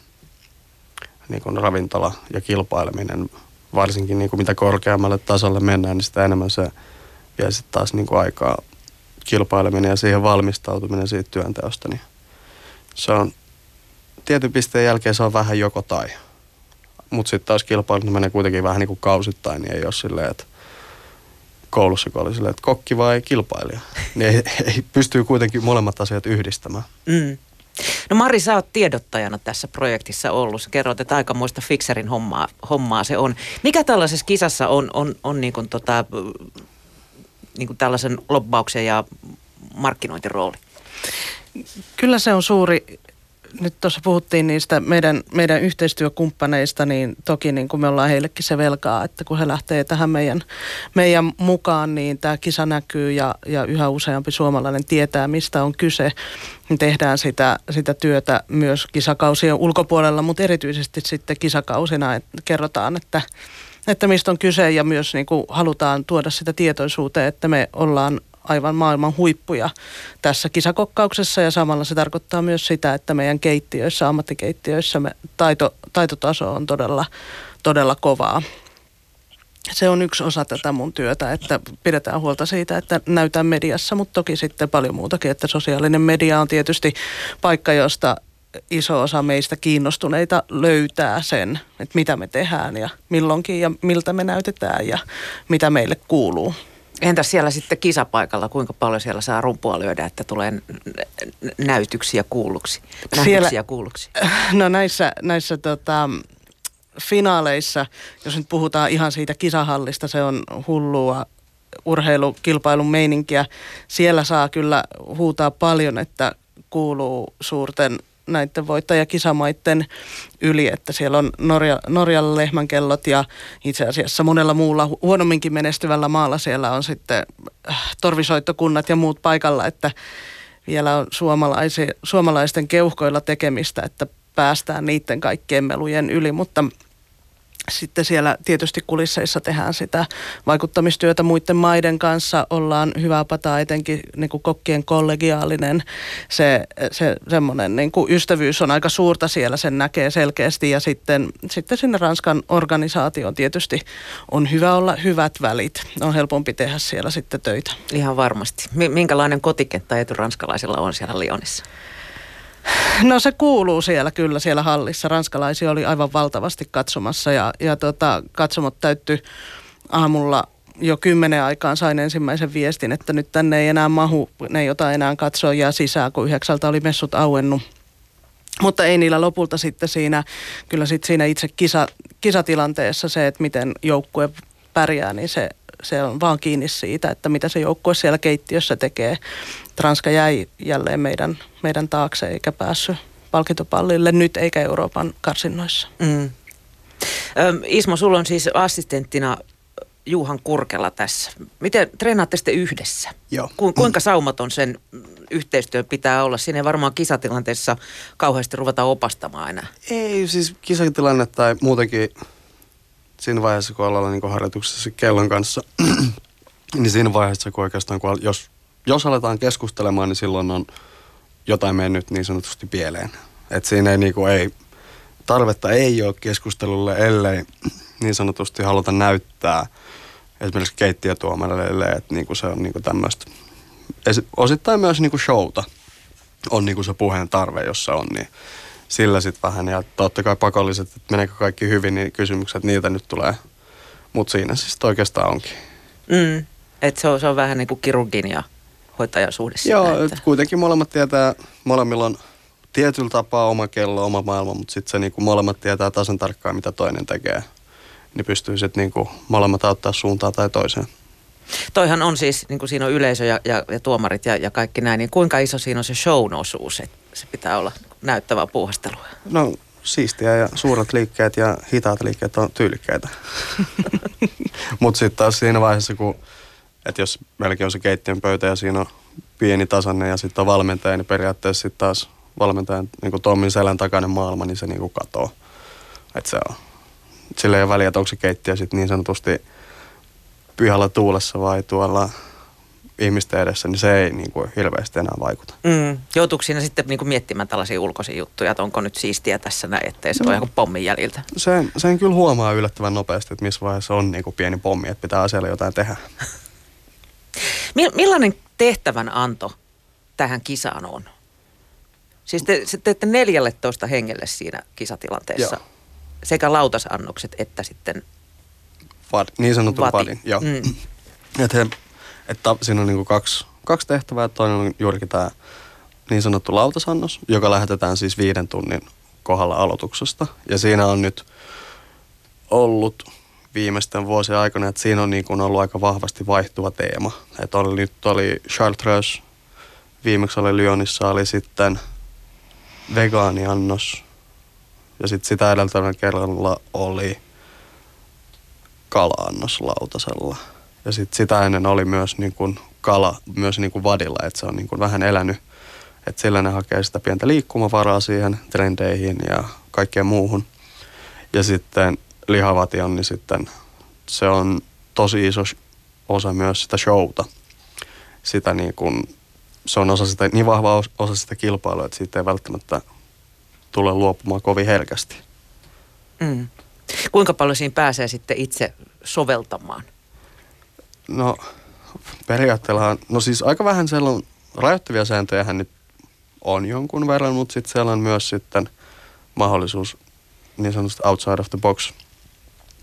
niinku 1.29 1.51
ravintola 1.51 2.13
ja 2.33 2.41
kilpaileminen. 2.41 3.29
Varsinkin 3.75 4.19
niinku 4.19 4.37
mitä 4.37 4.55
korkeammalle 4.55 5.17
tasolle 5.17 5.59
mennään, 5.59 5.97
niin 5.97 6.03
sitä 6.03 6.25
enemmän 6.25 6.49
se 6.49 6.71
vie 7.37 7.51
sitten 7.51 7.71
taas 7.71 7.93
niinku 7.93 8.15
aikaa 8.15 8.57
kilpaileminen 9.25 9.89
ja 9.89 9.95
siihen 9.95 10.23
valmistautuminen 10.23 11.07
siitä 11.07 11.31
työnteosta. 11.31 11.89
Niin 11.89 12.01
se 12.95 13.11
on 13.11 13.31
tietyn 14.25 14.53
pisteen 14.53 14.85
jälkeen 14.85 15.15
se 15.15 15.23
on 15.23 15.33
vähän 15.33 15.59
joko 15.59 15.81
tai. 15.81 16.07
Mutta 17.09 17.29
sitten 17.29 17.47
taas 17.47 17.63
kilpailut 17.63 18.05
ne 18.05 18.11
menee 18.11 18.29
kuitenkin 18.29 18.63
vähän 18.63 18.79
niin 18.79 18.87
kuin 18.87 18.99
kausittain, 19.01 19.61
niin 19.61 19.75
ei 19.75 19.85
ole 19.85 19.93
silleen, 19.93 20.31
että 20.31 20.43
koulussa 21.69 22.09
kun 22.09 22.21
oli 22.21 22.33
silleen, 22.33 22.49
että 22.49 22.61
kokki 22.61 22.97
vai 22.97 23.21
kilpailija. 23.21 23.79
Niin 24.15 24.29
ei, 24.29 24.43
ei 24.73 24.85
pystyy 24.93 25.23
kuitenkin 25.23 25.63
molemmat 25.63 26.01
asiat 26.01 26.25
yhdistämään. 26.25 26.83
Mm. 27.05 27.37
No 28.09 28.15
Mari, 28.15 28.39
sä 28.39 28.55
oot 28.55 28.73
tiedottajana 28.73 29.37
tässä 29.37 29.67
projektissa 29.67 30.31
ollut. 30.31 30.61
Sä 30.61 30.69
kerroit, 30.69 30.99
että 30.99 31.15
aikamoista 31.15 31.61
fixerin 31.61 32.07
hommaa, 32.07 32.47
hommaa 32.69 33.03
se 33.03 33.17
on. 33.17 33.35
Mikä 33.63 33.83
tällaisessa 33.83 34.25
kisassa 34.25 34.67
on, 34.67 34.89
on, 34.93 35.15
on 35.23 35.41
niin 35.41 35.53
kuin 35.53 35.69
tota, 35.69 36.05
niin 37.57 37.67
kuin 37.67 37.77
tällaisen 37.77 38.17
lobbauksen 38.29 38.85
ja 38.85 39.03
markkinointirooli? 39.75 40.57
Kyllä 41.97 42.19
se 42.19 42.33
on 42.33 42.43
suuri, 42.43 42.99
nyt 43.61 43.73
tuossa 43.81 43.99
puhuttiin 44.03 44.47
niistä 44.47 44.79
meidän, 44.79 45.21
meidän 45.33 45.61
yhteistyökumppaneista, 45.61 46.85
niin 46.85 47.15
toki 47.25 47.51
niin 47.51 47.67
kuin 47.67 47.81
me 47.81 47.87
ollaan 47.87 48.09
heillekin 48.09 48.43
se 48.43 48.57
velkaa, 48.57 49.03
että 49.03 49.23
kun 49.23 49.39
he 49.39 49.47
lähtee 49.47 49.83
tähän 49.83 50.09
meidän, 50.09 50.41
meidän 50.95 51.31
mukaan, 51.37 51.95
niin 51.95 52.17
tämä 52.17 52.37
kisa 52.37 52.65
näkyy 52.65 53.11
ja, 53.11 53.35
ja 53.45 53.65
yhä 53.65 53.89
useampi 53.89 54.31
suomalainen 54.31 54.85
tietää, 54.85 55.27
mistä 55.27 55.63
on 55.63 55.73
kyse. 55.77 56.11
Tehdään 56.79 57.17
sitä, 57.17 57.57
sitä 57.69 57.93
työtä 57.93 58.43
myös 58.47 58.87
kisakausien 58.87 59.55
ulkopuolella, 59.55 60.21
mutta 60.21 60.43
erityisesti 60.43 61.01
sitten 61.05 61.35
kisakausina, 61.39 62.15
että 62.15 62.37
kerrotaan, 62.45 62.95
että 62.95 63.21
että 63.87 64.07
mistä 64.07 64.31
on 64.31 64.37
kyse 64.37 64.71
ja 64.71 64.83
myös 64.83 65.13
niin 65.13 65.25
kuin 65.25 65.45
halutaan 65.49 66.05
tuoda 66.05 66.29
sitä 66.29 66.53
tietoisuuteen, 66.53 67.27
että 67.27 67.47
me 67.47 67.69
ollaan 67.73 68.21
aivan 68.49 68.75
maailman 68.75 69.17
huippuja 69.17 69.69
tässä 70.21 70.49
kisakokkauksessa 70.49 71.41
ja 71.41 71.51
samalla 71.51 71.83
se 71.83 71.95
tarkoittaa 71.95 72.41
myös 72.41 72.67
sitä, 72.67 72.93
että 72.93 73.13
meidän 73.13 73.39
keittiöissä, 73.39 74.07
ammattikeittiöissä 74.07 74.99
me 74.99 75.11
taito, 75.37 75.73
taitotaso 75.93 76.53
on 76.53 76.65
todella, 76.65 77.05
todella 77.63 77.95
kovaa. 77.95 78.41
Se 79.71 79.89
on 79.89 80.01
yksi 80.01 80.23
osa 80.23 80.45
tätä 80.45 80.71
mun 80.71 80.93
työtä, 80.93 81.33
että 81.33 81.59
pidetään 81.83 82.21
huolta 82.21 82.45
siitä, 82.45 82.77
että 82.77 83.01
näytään 83.05 83.45
mediassa, 83.45 83.95
mutta 83.95 84.13
toki 84.13 84.35
sitten 84.35 84.69
paljon 84.69 84.95
muutakin, 84.95 85.31
että 85.31 85.47
sosiaalinen 85.47 86.01
media 86.01 86.41
on 86.41 86.47
tietysti 86.47 86.93
paikka, 87.41 87.73
josta 87.73 88.15
iso 88.71 89.01
osa 89.01 89.23
meistä 89.23 89.55
kiinnostuneita 89.55 90.43
löytää 90.49 91.21
sen, 91.21 91.59
että 91.79 91.95
mitä 91.95 92.17
me 92.17 92.27
tehdään 92.27 92.77
ja 92.77 92.89
milloinkin 93.09 93.59
ja 93.59 93.71
miltä 93.81 94.13
me 94.13 94.23
näytetään 94.23 94.87
ja 94.87 94.97
mitä 95.49 95.69
meille 95.69 95.95
kuuluu. 96.07 96.53
Entäs 97.01 97.31
siellä 97.31 97.51
sitten 97.51 97.77
kisapaikalla, 97.77 98.49
kuinka 98.49 98.73
paljon 98.73 99.01
siellä 99.01 99.21
saa 99.21 99.41
rumpua 99.41 99.79
lyödä, 99.79 100.05
että 100.05 100.23
tulee 100.23 100.53
näytyksiä 101.57 102.23
kuulluksi? 102.29 102.81
Siellä- 103.13 103.31
Nähdyksiä 103.31 103.63
kuulluksi. 103.63 104.09
No 104.53 104.69
näissä, 104.69 105.11
näissä 105.21 105.57
tota, 105.57 106.09
finaaleissa, 107.01 107.85
jos 108.25 108.37
nyt 108.37 108.49
puhutaan 108.49 108.89
ihan 108.89 109.11
siitä 109.11 109.33
kisahallista, 109.33 110.07
se 110.07 110.23
on 110.23 110.43
hullua 110.67 111.25
urheilukilpailun 111.85 112.87
meininkiä. 112.89 113.45
Siellä 113.87 114.23
saa 114.23 114.49
kyllä 114.49 114.83
huutaa 115.17 115.51
paljon, 115.51 115.97
että 115.97 116.31
kuuluu 116.69 117.33
suurten 117.41 117.99
näiden 118.27 118.67
voittajakisamaiden 118.67 119.85
yli, 120.41 120.67
että 120.67 120.93
siellä 120.93 121.17
on 121.17 121.31
Norja, 121.37 121.79
Norjalla 121.87 122.35
lehmänkellot 122.35 123.07
ja 123.07 123.23
itse 123.65 123.85
asiassa 123.85 124.23
monella 124.23 124.53
muulla 124.53 124.85
hu- 124.85 124.99
huonomminkin 125.01 125.53
menestyvällä 125.53 126.07
maalla 126.07 126.37
siellä 126.37 126.71
on 126.71 126.83
sitten 126.83 127.25
äh, 127.69 127.95
torvisoittokunnat 128.01 128.89
ja 128.89 128.95
muut 128.95 129.21
paikalla, 129.21 129.65
että 129.65 129.91
vielä 130.67 130.95
on 130.97 131.07
suomalaisten 132.03 132.67
keuhkoilla 132.67 133.21
tekemistä, 133.21 133.81
että 133.85 134.07
päästään 134.35 134.85
niiden 134.85 135.19
kaikkien 135.19 135.63
melujen 135.63 136.09
yli, 136.09 136.31
mutta 136.31 136.65
sitten 137.71 138.05
siellä 138.05 138.37
tietysti 138.45 138.81
kulisseissa 138.87 139.41
tehdään 139.41 139.73
sitä 139.73 140.05
vaikuttamistyötä 140.45 141.23
muiden 141.23 141.55
maiden 141.55 141.99
kanssa. 141.99 142.47
Ollaan 142.49 142.91
hyvää 143.01 143.25
pataa, 143.25 143.59
etenkin 143.59 143.99
niin 144.15 144.29
kuin 144.29 144.43
kokkien 144.43 144.85
kollegiaalinen. 144.85 145.83
Se, 146.29 146.63
se 146.91 147.15
semmoinen 147.29 147.75
niin 147.75 147.91
kuin 147.91 148.11
ystävyys 148.11 148.61
on 148.61 148.71
aika 148.71 148.89
suurta 148.89 149.27
siellä, 149.27 149.57
sen 149.57 149.77
näkee 149.77 150.09
selkeästi. 150.09 150.69
Ja 150.69 150.79
sitten, 150.79 151.29
sitten 151.51 151.77
sinne 151.77 151.97
Ranskan 151.97 152.43
organisaatioon 152.49 153.35
tietysti 153.35 153.81
on 154.31 154.51
hyvä 154.51 154.73
olla 154.73 154.95
hyvät 154.95 155.33
välit. 155.41 155.81
On 156.01 156.13
helpompi 156.13 156.53
tehdä 156.53 156.77
siellä 156.77 157.11
sitten 157.11 157.41
töitä. 157.41 157.71
Ihan 157.93 158.17
varmasti. 158.17 158.69
Mi- 158.73 158.89
Minkälainen 158.89 159.41
kotikenttä 159.41 159.99
etu 159.99 160.13
ranskalaisilla 160.13 160.77
on 160.77 160.93
siellä 160.93 161.19
Lyonissa? 161.19 161.63
No 163.03 163.19
se 163.19 163.31
kuuluu 163.31 163.81
siellä 163.81 164.11
kyllä 164.11 164.39
siellä 164.39 164.63
hallissa. 164.63 165.07
Ranskalaisia 165.07 165.71
oli 165.71 165.85
aivan 165.85 166.13
valtavasti 166.13 166.67
katsomassa 166.71 167.31
ja, 167.31 167.53
ja 167.59 167.75
tota, 167.75 168.23
katsomot 168.31 168.79
täytty 168.79 169.23
aamulla 169.89 170.43
jo 170.81 170.97
kymmenen 170.97 171.43
aikaan 171.43 171.77
sain 171.77 171.99
ensimmäisen 171.99 172.53
viestin, 172.53 172.91
että 172.91 173.13
nyt 173.13 173.31
tänne 173.31 173.59
ei 173.59 173.67
enää 173.67 173.89
mahu, 173.89 174.29
ne 174.49 174.61
ei 174.61 174.69
ota 174.69 174.91
enää 174.91 175.15
katsoa 175.15 175.53
jää 175.53 175.71
sisään, 175.71 176.11
kun 176.11 176.25
yhdeksältä 176.25 176.67
oli 176.67 176.79
messut 176.79 177.15
auennut. 177.15 177.61
Mutta 178.61 178.85
ei 178.85 178.97
niillä 178.97 179.21
lopulta 179.21 179.57
sitten 179.57 179.89
siinä, 179.89 180.23
kyllä 180.69 180.85
sitten 180.85 181.07
siinä 181.07 181.25
itse 181.25 181.47
kisa, 181.47 181.87
kisatilanteessa 182.21 183.09
se, 183.09 183.27
että 183.27 183.41
miten 183.41 183.71
joukkue 183.83 184.29
pärjää, 184.73 185.13
niin 185.13 185.29
se, 185.29 185.49
se 185.83 186.03
on 186.03 186.19
vaan 186.19 186.39
kiinni 186.39 186.67
siitä, 186.67 187.11
että 187.11 187.29
mitä 187.29 187.49
se 187.49 187.59
joukkue 187.59 187.93
siellä 187.93 188.17
keittiössä 188.17 188.75
tekee. 188.75 189.17
Ranska 189.79 190.09
jäi 190.09 190.47
jälleen 190.59 190.99
meidän, 190.99 191.37
meidän 191.63 191.89
taakse 191.89 192.27
eikä 192.27 192.51
päässyt 192.51 192.97
palkintopallille 193.31 194.11
nyt 194.11 194.37
eikä 194.37 194.61
Euroopan 194.61 195.13
karsinnoissa. 195.21 195.87
Mm. 195.99 196.29
Ismo, 197.65 197.97
sulla 197.97 198.19
on 198.19 198.25
siis 198.25 198.49
assistenttina 198.53 199.37
Juhan 200.05 200.39
Kurkela 200.43 200.91
tässä. 200.91 201.31
Miten 201.59 201.89
treenaatte 201.97 202.37
sitten 202.37 202.53
yhdessä? 202.53 203.09
Joo. 203.31 203.49
Ku, 203.57 203.73
kuinka 203.73 203.99
saumaton 203.99 204.51
sen 204.51 204.79
yhteistyön 205.31 205.85
pitää 205.85 206.23
olla? 206.23 206.37
Siinä 206.37 206.59
ei 206.59 206.63
varmaan 206.63 206.93
kisatilanteessa 206.93 207.75
kauheasti 208.17 208.57
ruveta 208.57 208.83
opastamaan 208.83 209.49
enää. 209.49 209.67
Ei 209.89 210.27
siis 210.27 210.53
kisatilanne 210.61 211.25
tai 211.25 211.55
muutenkin 211.61 212.09
siinä 213.21 213.41
vaiheessa, 213.41 213.73
kun 213.73 213.85
ollaan 213.85 214.11
niin 214.11 214.31
harjoituksessa 214.31 214.91
kellon 214.91 215.29
kanssa, 215.29 215.61
niin 216.75 216.91
siinä 216.91 217.13
vaiheessa, 217.13 217.51
kun 217.51 217.63
oikeastaan, 217.63 217.99
kun 217.99 218.09
al- 218.09 218.19
jos, 218.21 218.49
jos 218.85 219.05
aletaan 219.05 219.39
keskustelemaan, 219.39 220.09
niin 220.09 220.15
silloin 220.15 220.51
on 220.51 220.65
jotain 221.47 221.75
mennyt 221.75 222.11
niin 222.11 222.25
sanotusti 222.25 222.65
pieleen. 222.65 223.11
Et 223.51 223.65
siinä 223.65 223.91
ei, 223.91 223.97
niin 223.97 224.13
kuin, 224.13 224.31
ei, 224.31 224.49
tarvetta 225.25 225.71
ei 225.71 226.01
ole 226.01 226.13
keskustelulle, 226.21 226.95
ellei 226.97 227.43
niin 227.99 228.15
sanotusti 228.15 228.63
haluta 228.63 228.91
näyttää 228.91 229.65
esimerkiksi 230.41 230.73
keittiötuomarille, 230.75 231.85
että 231.85 232.13
niin 232.13 232.25
kuin 232.25 232.37
se 232.37 232.47
on 232.47 232.63
niin 232.63 232.73
kuin 232.73 232.83
tämmöistä, 232.83 233.25
osittain 234.37 234.79
myös 234.79 235.01
niin 235.01 235.11
kuin 235.11 235.21
showta 235.21 235.63
on 236.49 236.65
niin 236.65 236.75
kuin 236.75 236.85
se 236.85 236.93
puheen 236.93 237.29
tarve, 237.29 237.63
jossa 237.63 237.93
on, 237.93 238.07
niin 238.13 238.27
sillä 238.87 239.21
sitten 239.21 239.41
vähän. 239.43 239.67
Ja 239.67 239.83
totta 239.95 240.23
kai 240.23 240.35
pakolliset, 240.35 240.87
että 240.87 241.11
meneekö 241.11 241.33
kaikki 241.39 241.69
hyvin, 241.69 241.95
niin 241.95 242.11
kysymykset, 242.11 242.63
niitä 242.63 242.89
nyt 242.89 243.03
tulee. 243.07 243.33
Mutta 244.13 244.31
siinä 244.31 244.55
siis 244.55 244.77
oikeastaan 244.83 245.31
onkin. 245.31 245.51
Mm. 246.07 246.45
Et 246.81 246.97
se, 246.97 247.07
on, 247.07 247.19
se 247.19 247.27
on 247.27 247.35
vähän 247.35 247.57
niin 247.57 247.67
kuin 247.67 247.79
kirurgin 247.79 248.29
ja 248.29 248.43
hoitajan 248.99 249.31
suhde 249.31 249.55
Joo, 249.65 249.91
että... 249.91 250.05
että 250.05 250.17
kuitenkin 250.23 250.59
molemmat 250.59 250.89
tietää, 250.89 251.35
molemmilla 251.63 252.05
on 252.05 252.17
tietyllä 252.73 253.09
tapaa 253.09 253.47
oma 253.47 253.67
kello, 253.67 254.05
oma 254.05 254.21
maailma, 254.21 254.53
mutta 254.53 254.73
sitten 254.73 254.91
se 254.91 254.99
niinku 254.99 255.21
molemmat 255.21 255.59
tietää 255.59 255.91
tasan 255.91 256.17
tarkkaan, 256.17 256.55
mitä 256.55 256.71
toinen 256.71 257.05
tekee. 257.05 257.43
Niin 258.15 258.25
pystyy 258.25 258.57
sitten 258.57 258.81
niinku 258.81 259.09
molemmat 259.27 259.65
auttaa 259.65 259.93
suuntaan 259.93 260.33
tai 260.33 260.49
toiseen. 260.49 260.87
Toihan 261.73 262.01
on 262.01 262.17
siis, 262.17 262.49
niin 262.49 262.59
kuin 262.59 262.69
siinä 262.69 262.85
on 262.85 262.91
yleisö 262.91 263.25
ja, 263.25 263.39
ja, 263.45 263.63
ja 263.71 263.79
tuomarit 263.79 264.25
ja, 264.25 264.35
ja 264.35 264.51
kaikki 264.51 264.81
näin, 264.81 264.97
niin 264.97 265.09
kuinka 265.09 265.39
iso 265.39 265.57
siinä 265.57 265.79
on 265.79 265.83
se 265.83 265.95
shown 265.95 266.33
osuus, 266.33 266.79
että 266.79 266.97
se 267.13 267.27
pitää 267.31 267.57
olla 267.57 267.71
näyttävää 268.01 268.47
puuhastelua? 268.47 269.05
No 269.29 269.53
siistiä 269.83 270.35
ja 270.35 270.49
suuret 270.55 270.93
liikkeet 270.93 271.37
ja 271.37 271.57
hitaat 271.73 272.01
liikkeet 272.01 272.37
on 272.37 272.51
tyylikkäitä. 272.53 273.09
Mutta 274.79 274.97
sitten 274.97 275.17
taas 275.17 275.39
siinä 275.39 275.61
vaiheessa, 275.61 275.95
kun, 275.95 276.15
että 276.85 277.01
jos 277.01 277.19
meilläkin 277.37 277.65
on 277.65 277.71
se 277.71 277.79
keittiön 277.79 278.21
pöytä 278.21 278.47
ja 278.47 278.55
siinä 278.55 278.79
on 278.79 278.85
pieni 279.39 279.65
tasanne 279.65 280.07
ja 280.07 280.17
sitten 280.17 280.41
on 280.41 280.45
valmentaja, 280.45 280.97
niin 280.97 281.05
periaatteessa 281.05 281.61
sitten 281.61 281.77
taas 281.77 282.09
valmentajan 282.39 282.89
niin 283.01 283.21
Tommin 283.21 283.51
selän 283.51 283.77
takainen 283.77 284.09
maailma, 284.09 284.45
niin 284.45 284.57
se 284.57 284.67
niin 284.67 284.79
kuin 284.79 284.93
katoo. 284.93 285.31
Että 286.15 286.29
se 286.29 286.37
on. 286.49 286.55
Sillä 287.37 287.57
ei 287.57 287.63
ole 287.63 287.69
väliä, 287.69 287.87
että 287.87 287.99
onko 287.99 288.07
se 288.07 288.15
keittiö 288.15 288.55
sitten 288.55 288.77
niin 288.77 288.87
sanotusti 288.87 289.41
pyhällä 290.57 290.89
tuulessa 290.89 291.39
vai 291.39 291.63
tuolla 291.63 292.09
ihmisten 292.99 293.39
edessä, 293.39 293.67
niin 293.67 293.79
se 293.79 294.03
ei 294.03 294.13
niin 294.13 294.31
kuin 294.31 294.51
hirveästi 294.55 294.99
enää 294.99 295.15
vaikuta. 295.19 295.53
Mm. 295.63 295.97
Joutuuko 296.15 296.41
siinä 296.41 296.61
sitten 296.61 296.85
niin 296.87 296.97
kuin 296.97 297.09
miettimään 297.09 297.47
tällaisia 297.47 297.81
ulkoisia 297.81 298.17
juttuja, 298.17 298.51
että 298.51 298.63
onko 298.63 298.81
nyt 298.81 298.95
siistiä 298.95 299.39
tässä 299.39 299.67
näin, 299.67 299.87
ettei 299.87 300.13
se 300.13 300.23
no. 300.23 300.31
ole 300.31 300.39
kuin 300.39 300.51
pommin 300.55 300.83
jäljiltä? 300.83 301.21
Sen, 301.37 301.71
sen 301.77 301.99
kyllä 301.99 302.15
huomaa 302.15 302.53
yllättävän 302.53 302.93
nopeasti, 302.93 303.33
että 303.33 303.45
missä 303.45 303.61
vaiheessa 303.61 303.95
on 303.95 304.11
niin 304.11 304.23
kuin 304.23 304.35
pieni 304.35 304.57
pommi, 304.57 304.89
että 304.89 305.01
pitää 305.01 305.21
asialle 305.21 305.49
jotain 305.49 305.73
tehdä. 305.73 305.95
Millainen 307.95 308.33
tehtävän 308.57 309.09
anto 309.09 309.51
tähän 310.17 310.41
kisaan 310.41 310.85
on? 310.85 311.03
Siis 312.25 312.43
te, 312.43 312.63
te 312.71 312.77
teette 312.77 313.05
14 313.05 313.87
hengelle 313.87 314.25
siinä 314.25 314.63
kisatilanteessa. 314.75 315.55
Joo. 315.55 315.67
Sekä 316.23 316.53
lautasannokset 316.53 317.35
että 317.37 317.63
sitten 317.63 318.03
Vad, 319.11 319.27
niin 319.37 319.55
sanotun 319.55 319.85
vati. 319.85 319.97
vadin, 319.97 320.19
joo. 320.23 320.41
Mm. 320.41 320.75
Että, 321.43 321.57
he, 321.57 321.65
että 322.27 322.55
siinä 322.61 322.81
on 322.81 322.87
niinku 322.87 323.05
kaksi, 323.05 323.45
kaksi 323.65 323.87
tehtävää. 323.87 324.27
Toinen 324.27 324.57
on 324.57 324.73
juurikin 324.79 325.09
tämä 325.09 325.31
niin 326.09 326.21
sanottu 326.21 326.55
lautasannos, 326.55 327.19
joka 327.27 327.51
lähetetään 327.51 327.97
siis 327.97 328.17
viiden 328.17 328.47
tunnin 328.47 328.81
kohdalla 329.23 329.55
aloituksesta. 329.55 330.27
Ja 330.49 330.57
siinä 330.57 330.85
on 330.85 331.01
nyt 331.01 331.25
ollut 332.51 333.03
viimeisten 333.55 334.05
vuosien 334.05 334.37
aikana, 334.37 334.67
että 334.67 334.81
siinä 334.81 335.03
on 335.03 335.09
niin 335.09 335.25
kuin 335.25 335.41
ollut 335.41 335.61
aika 335.61 335.81
vahvasti 335.81 336.27
vaihtuva 336.27 336.71
teema. 336.71 337.11
Että 337.43 337.57
oli, 337.57 337.75
nyt 337.75 338.05
oli 338.05 338.41
Chartreuse, 338.49 339.21
viimeksi 340.05 340.39
oli 340.39 340.57
Lyonissa, 340.57 341.09
oli 341.09 341.25
sitten 341.25 341.79
vegaaniannos. 342.95 344.03
Ja 344.99 345.07
sitten 345.07 345.27
sitä 345.27 345.51
edeltävällä 345.51 345.93
kerralla 345.93 346.59
oli 346.73 347.17
kala-annos 348.89 349.61
lautasella. 349.61 350.35
Ja 350.87 350.93
sitten 350.93 351.17
sitä 351.17 351.45
ennen 351.45 351.65
oli 351.65 351.85
myös 351.85 352.17
niin 352.17 352.33
kuin 352.33 352.59
kala 352.81 353.17
myös 353.35 353.59
niin 353.59 353.71
kuin 353.71 353.83
vadilla, 353.83 354.27
että 354.27 354.39
se 354.39 354.45
on 354.45 354.55
niin 354.55 354.67
kuin 354.67 354.79
vähän 354.79 355.03
elänyt. 355.03 355.37
Että 356.07 356.21
sillä 356.21 356.41
ne 356.41 356.49
hakee 356.49 356.83
sitä 356.83 356.99
pientä 356.99 357.27
liikkumavaraa 357.27 357.99
siihen 357.99 358.39
trendeihin 358.49 359.17
ja 359.29 359.43
kaikkeen 359.71 360.05
muuhun. 360.05 360.45
Ja 361.33 361.43
sitten 361.43 361.97
lihavati 362.27 362.81
on, 362.81 362.95
niin 362.95 363.03
sitten 363.03 363.49
se 364.09 364.27
on 364.27 364.61
tosi 364.93 365.27
iso 365.27 365.43
osa 366.09 366.33
myös 366.33 366.61
sitä 366.61 366.77
showta. 366.77 367.25
Sitä 368.23 368.53
niin 368.53 368.73
kuin, 368.73 369.15
se 369.65 369.79
on 369.79 369.89
osa 369.89 370.05
sitä, 370.05 370.29
niin 370.33 370.45
vahva 370.45 370.81
os- 370.81 370.91
osa 370.99 371.15
sitä 371.15 371.35
kilpailua, 371.35 371.85
että 371.85 371.97
siitä 371.97 372.19
ei 372.19 372.25
välttämättä 372.25 372.81
tule 373.71 373.93
luopumaan 373.93 374.41
kovin 374.41 374.65
herkästi. 374.65 375.15
Mm. 376.19 376.47
Kuinka 377.11 377.33
paljon 377.33 377.55
siinä 377.55 377.73
pääsee 377.75 378.07
sitten 378.07 378.37
itse 378.37 378.73
soveltamaan? 379.03 379.83
No 381.07 381.35
periaatteella, 382.27 382.97
no 383.09 383.19
siis 383.19 383.43
aika 383.43 383.63
vähän 383.63 383.87
on 384.01 384.21
rajoittavia 384.55 385.05
sääntöjä 385.05 385.53
nyt 385.53 385.69
on 386.41 386.65
jonkun 386.65 387.07
verran, 387.07 387.33
mutta 387.33 387.53
sitten 387.53 387.71
siellä 387.71 387.91
on 387.91 387.99
myös 387.99 388.29
sitten 388.29 388.69
mahdollisuus 389.35 389.97
niin 390.57 390.73
sanotusti 390.73 391.01
outside 391.05 391.41
of 391.41 391.49
the 391.49 391.57
box. 391.61 391.93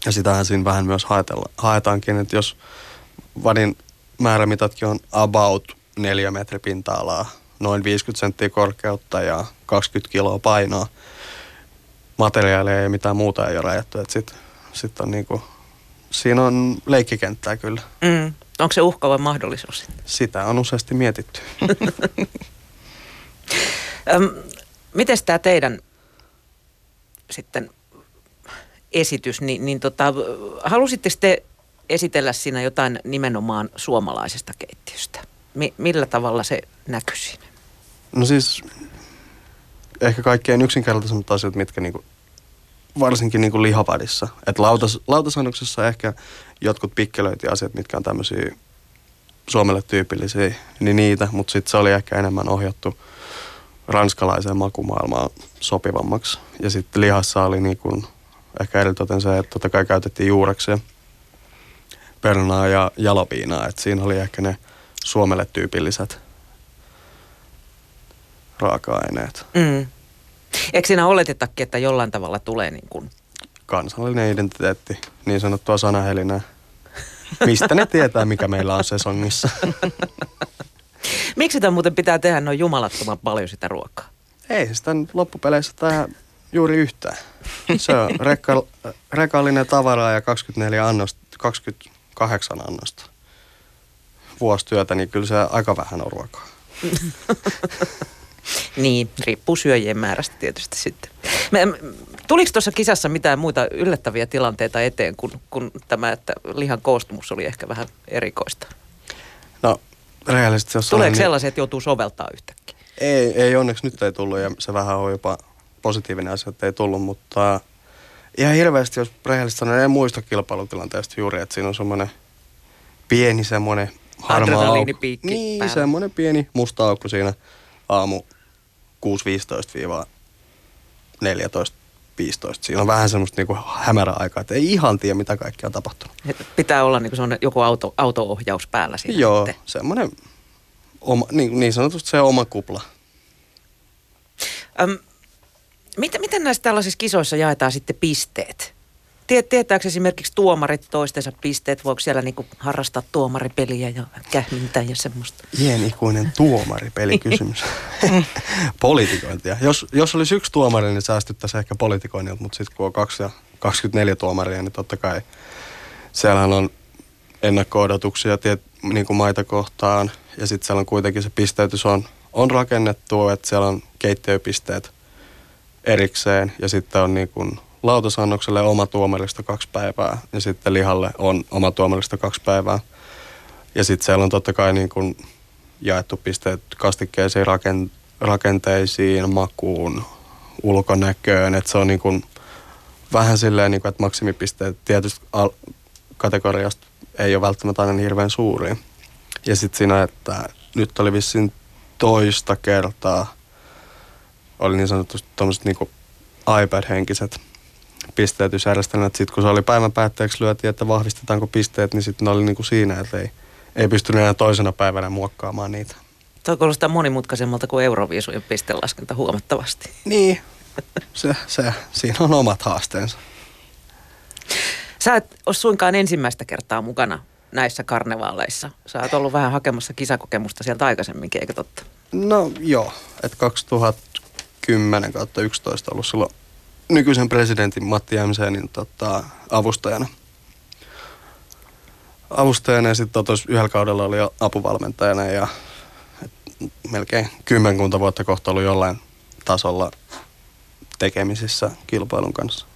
Ja 0.06 0.12
sitähän 0.12 0.44
siinä 0.44 0.64
vähän 0.64 0.86
myös 0.86 1.04
haetella, 1.04 1.50
haetaankin, 1.58 2.18
että 2.18 2.36
jos 2.36 2.56
vadin 3.44 3.76
määrämitatkin 4.18 4.88
on 4.88 4.98
about 5.12 5.76
4 5.98 6.30
metri 6.30 6.58
pinta-alaa, 6.58 7.30
noin 7.60 7.84
50 7.84 8.20
senttiä 8.20 8.48
korkeutta 8.48 9.22
ja 9.22 9.44
20 9.66 10.12
kiloa 10.12 10.38
painoa, 10.38 10.86
materiaalia 12.16 12.82
ja 12.82 12.90
mitään 12.90 13.16
muuta 13.16 13.48
ei 13.48 13.56
ole 13.56 13.62
rajattu. 13.62 13.98
Että 13.98 14.12
sit, 14.12 14.34
sit 14.72 15.00
on 15.00 15.10
niinku, 15.10 15.42
siinä 16.14 16.42
on 16.42 16.76
leikkikenttää 16.86 17.56
kyllä. 17.56 17.82
Mm. 18.00 18.34
Onko 18.58 18.72
se 18.72 18.80
uhka 18.80 19.08
vai 19.08 19.18
mahdollisuus? 19.18 19.84
Sitä 20.04 20.44
on 20.44 20.58
useasti 20.58 20.94
mietitty. 20.94 21.40
Miten 24.94 25.16
tämä 25.26 25.38
teidän 25.38 25.78
sitten 27.30 27.70
esitys, 28.92 29.40
niin, 29.40 29.64
niin 29.64 29.80
tota, 29.80 30.14
halusitteko 30.64 31.16
te 31.20 31.42
esitellä 31.88 32.32
siinä 32.32 32.62
jotain 32.62 33.00
nimenomaan 33.04 33.70
suomalaisesta 33.76 34.52
keittiöstä? 34.58 35.20
Mi- 35.54 35.74
millä 35.78 36.06
tavalla 36.06 36.42
se 36.42 36.62
näkyy 36.88 37.16
siinä? 37.16 37.44
No 38.16 38.26
siis 38.26 38.62
ehkä 40.00 40.22
kaikkein 40.22 40.62
yksinkertaisemmat 40.62 41.30
asiat, 41.30 41.54
mitkä 41.54 41.80
niinku, 41.80 42.04
varsinkin 43.00 43.40
niinku 43.40 43.62
lihavadissa. 43.62 44.28
Että 44.46 44.62
lautas, 44.62 45.00
lautasannoksessa 45.06 45.88
ehkä 45.88 46.12
jotkut 46.60 46.94
pikkelöintiasiat, 46.94 47.74
mitkä 47.74 47.96
on 47.96 48.02
tämmöisiä 48.02 48.54
Suomelle 49.48 49.82
tyypillisiä, 49.82 50.54
niin 50.80 50.96
niitä, 50.96 51.28
mutta 51.32 51.52
sitten 51.52 51.70
se 51.70 51.76
oli 51.76 51.92
ehkä 51.92 52.18
enemmän 52.18 52.48
ohjattu 52.48 52.98
ranskalaiseen 53.88 54.56
makumaailmaan 54.56 55.30
sopivammaksi. 55.60 56.38
Ja 56.62 56.70
sitten 56.70 57.00
lihassa 57.00 57.44
oli 57.44 57.60
niinku, 57.60 58.04
ehkä 58.60 58.80
eritoten 58.80 59.20
se, 59.20 59.38
että 59.38 59.50
totta 59.50 59.70
kai 59.70 59.86
käytettiin 59.86 60.28
juureksia, 60.28 60.78
pernaa 62.20 62.66
ja 62.66 62.90
jaloviinaa. 62.96 63.68
että 63.68 63.82
siinä 63.82 64.02
oli 64.02 64.18
ehkä 64.18 64.42
ne 64.42 64.58
Suomelle 65.04 65.46
tyypilliset 65.52 66.20
raaka-aineet. 68.58 69.46
Mm. 69.54 69.86
Eikö 70.72 70.88
siinä 70.88 71.06
oletetakin, 71.06 71.64
että 71.64 71.78
jollain 71.78 72.10
tavalla 72.10 72.38
tulee 72.38 72.70
niin 72.70 72.88
kuin, 72.90 73.10
Kansallinen 73.66 74.32
identiteetti, 74.32 75.00
niin 75.24 75.40
sanottua 75.40 75.78
sanahelinää. 75.78 76.40
Mistä 77.46 77.74
ne 77.74 77.86
tietää, 77.86 78.24
mikä 78.24 78.48
meillä 78.48 78.76
on 78.76 78.84
sesongissa? 78.84 79.48
miksi 81.36 81.56
sitä 81.56 81.70
muuten 81.70 81.94
pitää 81.94 82.18
tehdä 82.18 82.40
noin 82.40 82.58
jumalattoman 82.58 83.18
paljon 83.18 83.48
sitä 83.48 83.68
ruokaa? 83.68 84.08
Ei 84.50 84.74
sitä 84.74 84.90
loppupeleissä 85.14 85.72
tämä 85.76 86.08
juuri 86.52 86.76
yhtään. 86.76 87.16
Se 87.76 87.92
on 87.92 88.10
rekka, 88.20 88.62
rekallinen 89.12 89.66
tavaraa 89.66 90.12
ja 90.12 90.20
24 90.20 90.88
annosta, 90.88 91.20
28 91.38 92.60
annosta 92.68 93.06
vuosityötä, 94.40 94.94
niin 94.94 95.08
kyllä 95.08 95.26
se 95.26 95.34
aika 95.50 95.76
vähän 95.76 96.02
on 96.02 96.12
ruokaa. 96.12 96.46
Niin, 98.76 99.10
riippuu 99.26 99.56
syöjien 99.56 99.98
määrästä 99.98 100.34
tietysti 100.38 100.76
sitten. 100.78 101.10
Me, 101.50 101.60
tuliko 102.26 102.50
tuossa 102.52 102.72
kisassa 102.72 103.08
mitään 103.08 103.38
muita 103.38 103.66
yllättäviä 103.70 104.26
tilanteita 104.26 104.82
eteen 104.82 105.16
kuin, 105.16 105.32
kuin 105.50 105.70
tämä, 105.88 106.12
että 106.12 106.32
lihan 106.54 106.80
koostumus 106.82 107.32
oli 107.32 107.44
ehkä 107.44 107.68
vähän 107.68 107.86
erikoista? 108.08 108.66
No, 109.62 109.80
rehellisesti 110.28 110.78
jos 110.78 110.90
Tuleeko 110.90 111.08
olen, 111.08 111.16
sellaisia, 111.16 111.48
että 111.48 111.60
joutuu 111.60 111.80
soveltaa 111.80 112.28
yhtäkkiä? 112.34 112.76
Ei, 112.98 113.42
ei 113.42 113.56
onneksi 113.56 113.86
nyt 113.86 114.02
ei 114.02 114.12
tullut 114.12 114.38
ja 114.38 114.50
se 114.58 114.72
vähän 114.72 114.96
on 114.96 115.10
jopa 115.10 115.38
positiivinen 115.82 116.32
asia, 116.32 116.50
että 116.50 116.66
ei 116.66 116.72
tullut, 116.72 117.02
mutta 117.02 117.60
ihan 118.38 118.54
hirveästi, 118.54 119.00
jos 119.00 119.12
rehellisesti 119.26 119.58
sanon, 119.58 119.78
en 119.78 119.90
muista 119.90 120.22
kilpailutilanteesta 120.22 121.14
juuri, 121.18 121.40
että 121.40 121.54
siinä 121.54 121.68
on 121.68 121.74
semmoinen 121.74 122.10
pieni 123.08 123.44
semmoinen 123.44 123.90
harmaa 124.18 124.66
aukko. 124.66 124.98
Niin, 125.22 125.58
päällä. 125.58 125.74
semmoinen 125.74 126.10
pieni 126.10 126.48
musta 126.52 126.88
aukko 126.88 127.08
siinä 127.08 127.34
aamu 127.88 128.22
6.15-14.15. 129.06 129.08
Siinä 132.60 132.80
on 132.80 132.86
vähän 132.86 133.08
semmoista 133.08 133.40
niinku 133.40 133.58
hämärää 133.76 134.16
aikaa, 134.18 134.40
että 134.40 134.54
ei 134.54 134.72
ihan 134.72 134.98
tiedä, 134.98 135.14
mitä 135.14 135.36
kaikkea 135.36 135.68
on 135.68 135.72
tapahtunut. 135.72 136.16
Pitää 136.56 136.84
olla 136.84 137.00
niin 137.00 137.10
kuin 137.16 137.38
joku 137.40 137.60
auto, 137.60 137.94
auto-ohjaus 137.96 138.66
päällä 138.66 138.96
siinä 138.96 139.20
Joo, 139.20 139.46
sitten. 139.46 139.62
semmoinen 139.66 140.10
oma, 141.00 141.26
niin, 141.32 141.60
niin 141.60 141.72
sanotusti 141.72 142.10
se 142.10 142.20
oma 142.20 142.44
kupla. 142.44 142.80
Öm, 144.80 144.98
Miten, 145.96 146.20
miten 146.20 146.44
näissä 146.44 146.62
tällaisissa 146.62 146.98
kisoissa 146.98 147.36
jaetaan 147.36 147.72
sitten 147.72 147.96
pisteet? 148.00 148.73
Tiet, 149.26 149.48
tietääkö 149.48 149.88
esimerkiksi 149.88 150.32
tuomarit 150.34 150.86
toistensa 150.90 151.32
pisteet? 151.40 151.84
Voiko 151.84 152.00
siellä 152.00 152.22
niinku 152.22 152.46
harrastaa 152.58 153.02
tuomaripeliä 153.12 153.88
ja 153.88 154.04
kähmintää 154.30 154.82
ja 154.82 154.96
semmoista? 154.96 155.44
Ienikuinen 155.60 156.32
tuomaripelikysymys. 156.36 157.64
Politikointia. 158.80 159.56
Jos, 159.60 159.86
jos 159.92 160.14
olisi 160.14 160.34
yksi 160.34 160.52
tuomari, 160.52 160.88
niin 160.88 161.02
säästyttäisiin 161.02 161.58
ehkä 161.58 161.74
politikoinnilta, 161.74 162.42
mutta 162.42 162.56
sitten 162.56 162.76
kun 162.76 162.86
on 162.86 162.92
kaksi 162.92 163.22
ja 163.22 163.30
24 163.58 164.16
tuomaria, 164.16 164.62
niin 164.62 164.72
totta 164.72 164.96
kai 164.96 165.20
siellähän 166.12 166.52
on 166.52 166.70
ennakko-odotuksia 167.42 168.38
tiet, 168.38 168.62
niin 168.82 169.06
kuin 169.06 169.16
maita 169.16 169.44
kohtaan. 169.44 170.10
Ja 170.38 170.46
sitten 170.46 170.66
siellä 170.66 170.80
on 170.80 170.86
kuitenkin 170.86 171.22
se 171.22 171.30
pisteytys 171.30 171.86
on, 171.86 172.04
on 172.32 172.50
rakennettu, 172.50 173.28
että 173.28 173.48
siellä 173.48 173.66
on 173.66 173.82
keittiöpisteet 173.98 174.90
erikseen 175.84 176.52
ja 176.58 176.68
sitten 176.68 177.02
on 177.02 177.14
niin 177.14 177.28
kuin 177.28 177.58
lautasannokselle 177.84 178.60
oma 178.60 178.86
tuomarista 178.86 179.42
kaksi 179.42 179.68
päivää 179.72 180.18
ja 180.32 180.40
sitten 180.40 180.74
lihalle 180.74 181.10
on 181.18 181.44
oma 181.50 181.70
tuomarista 181.70 182.16
kaksi 182.16 182.40
päivää. 182.44 182.78
Ja 183.74 183.84
sitten 183.84 184.04
siellä 184.04 184.24
on 184.24 184.30
totta 184.30 184.52
kai 184.52 184.72
niin 184.72 184.88
kuin 184.88 185.16
jaettu 185.80 186.16
pisteet 186.16 186.62
kastikkeisiin 186.76 187.46
rakenteisiin, 188.20 189.30
makuun, 189.30 190.02
ulkonäköön, 190.62 191.54
että 191.54 191.70
se 191.70 191.78
on 191.78 191.86
niin 191.86 192.00
kuin 192.00 192.24
vähän 193.12 193.38
silleen, 193.38 193.70
niin 193.70 193.80
kuin, 193.80 193.88
että 193.88 194.02
maksimipisteet 194.02 194.76
tietystä 194.84 195.26
al- 195.32 195.50
kategoriasta 196.16 196.86
ei 197.18 197.36
ole 197.36 197.42
välttämättä 197.42 197.82
aina 197.82 197.92
niin 197.92 198.02
hirveän 198.02 198.30
suuri. 198.30 198.76
Ja 199.46 199.56
sitten 199.56 199.78
siinä, 199.78 200.02
että 200.02 200.48
nyt 200.74 200.98
oli 200.98 201.12
vissiin 201.12 201.52
toista 201.98 202.56
kertaa, 202.56 203.34
oli 204.58 204.76
niin 204.76 204.88
sanotusti 204.88 205.28
tuommoiset 205.36 205.64
niin 205.64 205.88
iPad-henkiset 206.62 207.40
pisteytysjärjestelmät. 208.14 209.16
Sitten 209.16 209.34
kun 209.34 209.42
se 209.42 209.48
oli 209.48 209.62
päivän 209.62 209.92
päätteeksi 209.92 210.44
lyötiin, 210.44 210.68
että 210.68 210.88
vahvistetaanko 210.88 211.46
pisteet, 211.46 211.94
niin 211.94 212.02
sitten 212.02 212.24
ne 212.24 212.30
oli 212.30 212.44
niin 212.44 212.56
kuin 212.56 212.66
siinä, 212.66 213.00
että 213.00 213.18
ei, 213.18 213.30
ei 213.76 213.88
pystynyt 213.88 214.20
enää 214.20 214.34
toisena 214.34 214.72
päivänä 214.72 215.10
muokkaamaan 215.10 215.72
niitä. 215.72 215.94
Tuo 216.44 216.56
kuulostaa 216.56 216.88
monimutkaisemmalta 216.88 217.66
kuin 217.66 217.84
Euroviisujen 217.84 218.42
pistelaskenta 218.42 219.14
huomattavasti. 219.14 219.90
Niin, 220.04 220.40
se, 221.14 221.36
se, 221.46 221.74
siinä 221.92 222.16
on 222.20 222.34
omat 222.34 222.62
haasteensa. 222.62 223.18
Sä 224.98 225.16
et 225.16 225.40
ole 225.46 225.54
suinkaan 225.54 225.94
ensimmäistä 225.94 226.44
kertaa 226.44 226.82
mukana 226.82 227.18
näissä 227.52 227.84
karnevaaleissa. 227.84 228.70
Sä 228.86 229.00
oot 229.00 229.14
ollut 229.14 229.32
vähän 229.32 229.52
hakemassa 229.52 229.94
kisakokemusta 229.94 230.64
sieltä 230.64 230.86
aikaisemminkin, 230.86 231.40
eikö 231.40 231.52
totta? 231.52 231.82
No 232.12 232.52
joo, 232.60 232.92
että 233.22 233.36
2010 233.36 235.12
kautta 235.12 235.42
11 235.42 235.92
ollut 235.92 236.06
silloin 236.06 236.30
nykyisen 236.88 237.28
presidentin 237.28 237.84
Matti 237.84 238.16
Jämsenin 238.16 238.68
tota, 238.68 239.24
avustajana. 239.50 240.06
Avustajana 242.30 242.88
ja 242.88 242.94
sitten 242.94 243.24
tuossa 243.24 243.46
yhdellä 243.48 243.68
kaudella 243.68 244.04
oli 244.04 244.16
jo 244.16 244.34
apuvalmentajana 244.40 245.24
ja 245.24 245.48
et, 246.24 246.30
melkein 246.90 247.28
kymmenkunta 247.44 248.00
vuotta 248.00 248.24
kohta 248.24 248.50
ollut 248.50 248.64
jollain 248.64 249.00
tasolla 249.44 249.90
tekemisissä 250.98 251.70
kilpailun 251.86 252.32
kanssa. 252.32 252.66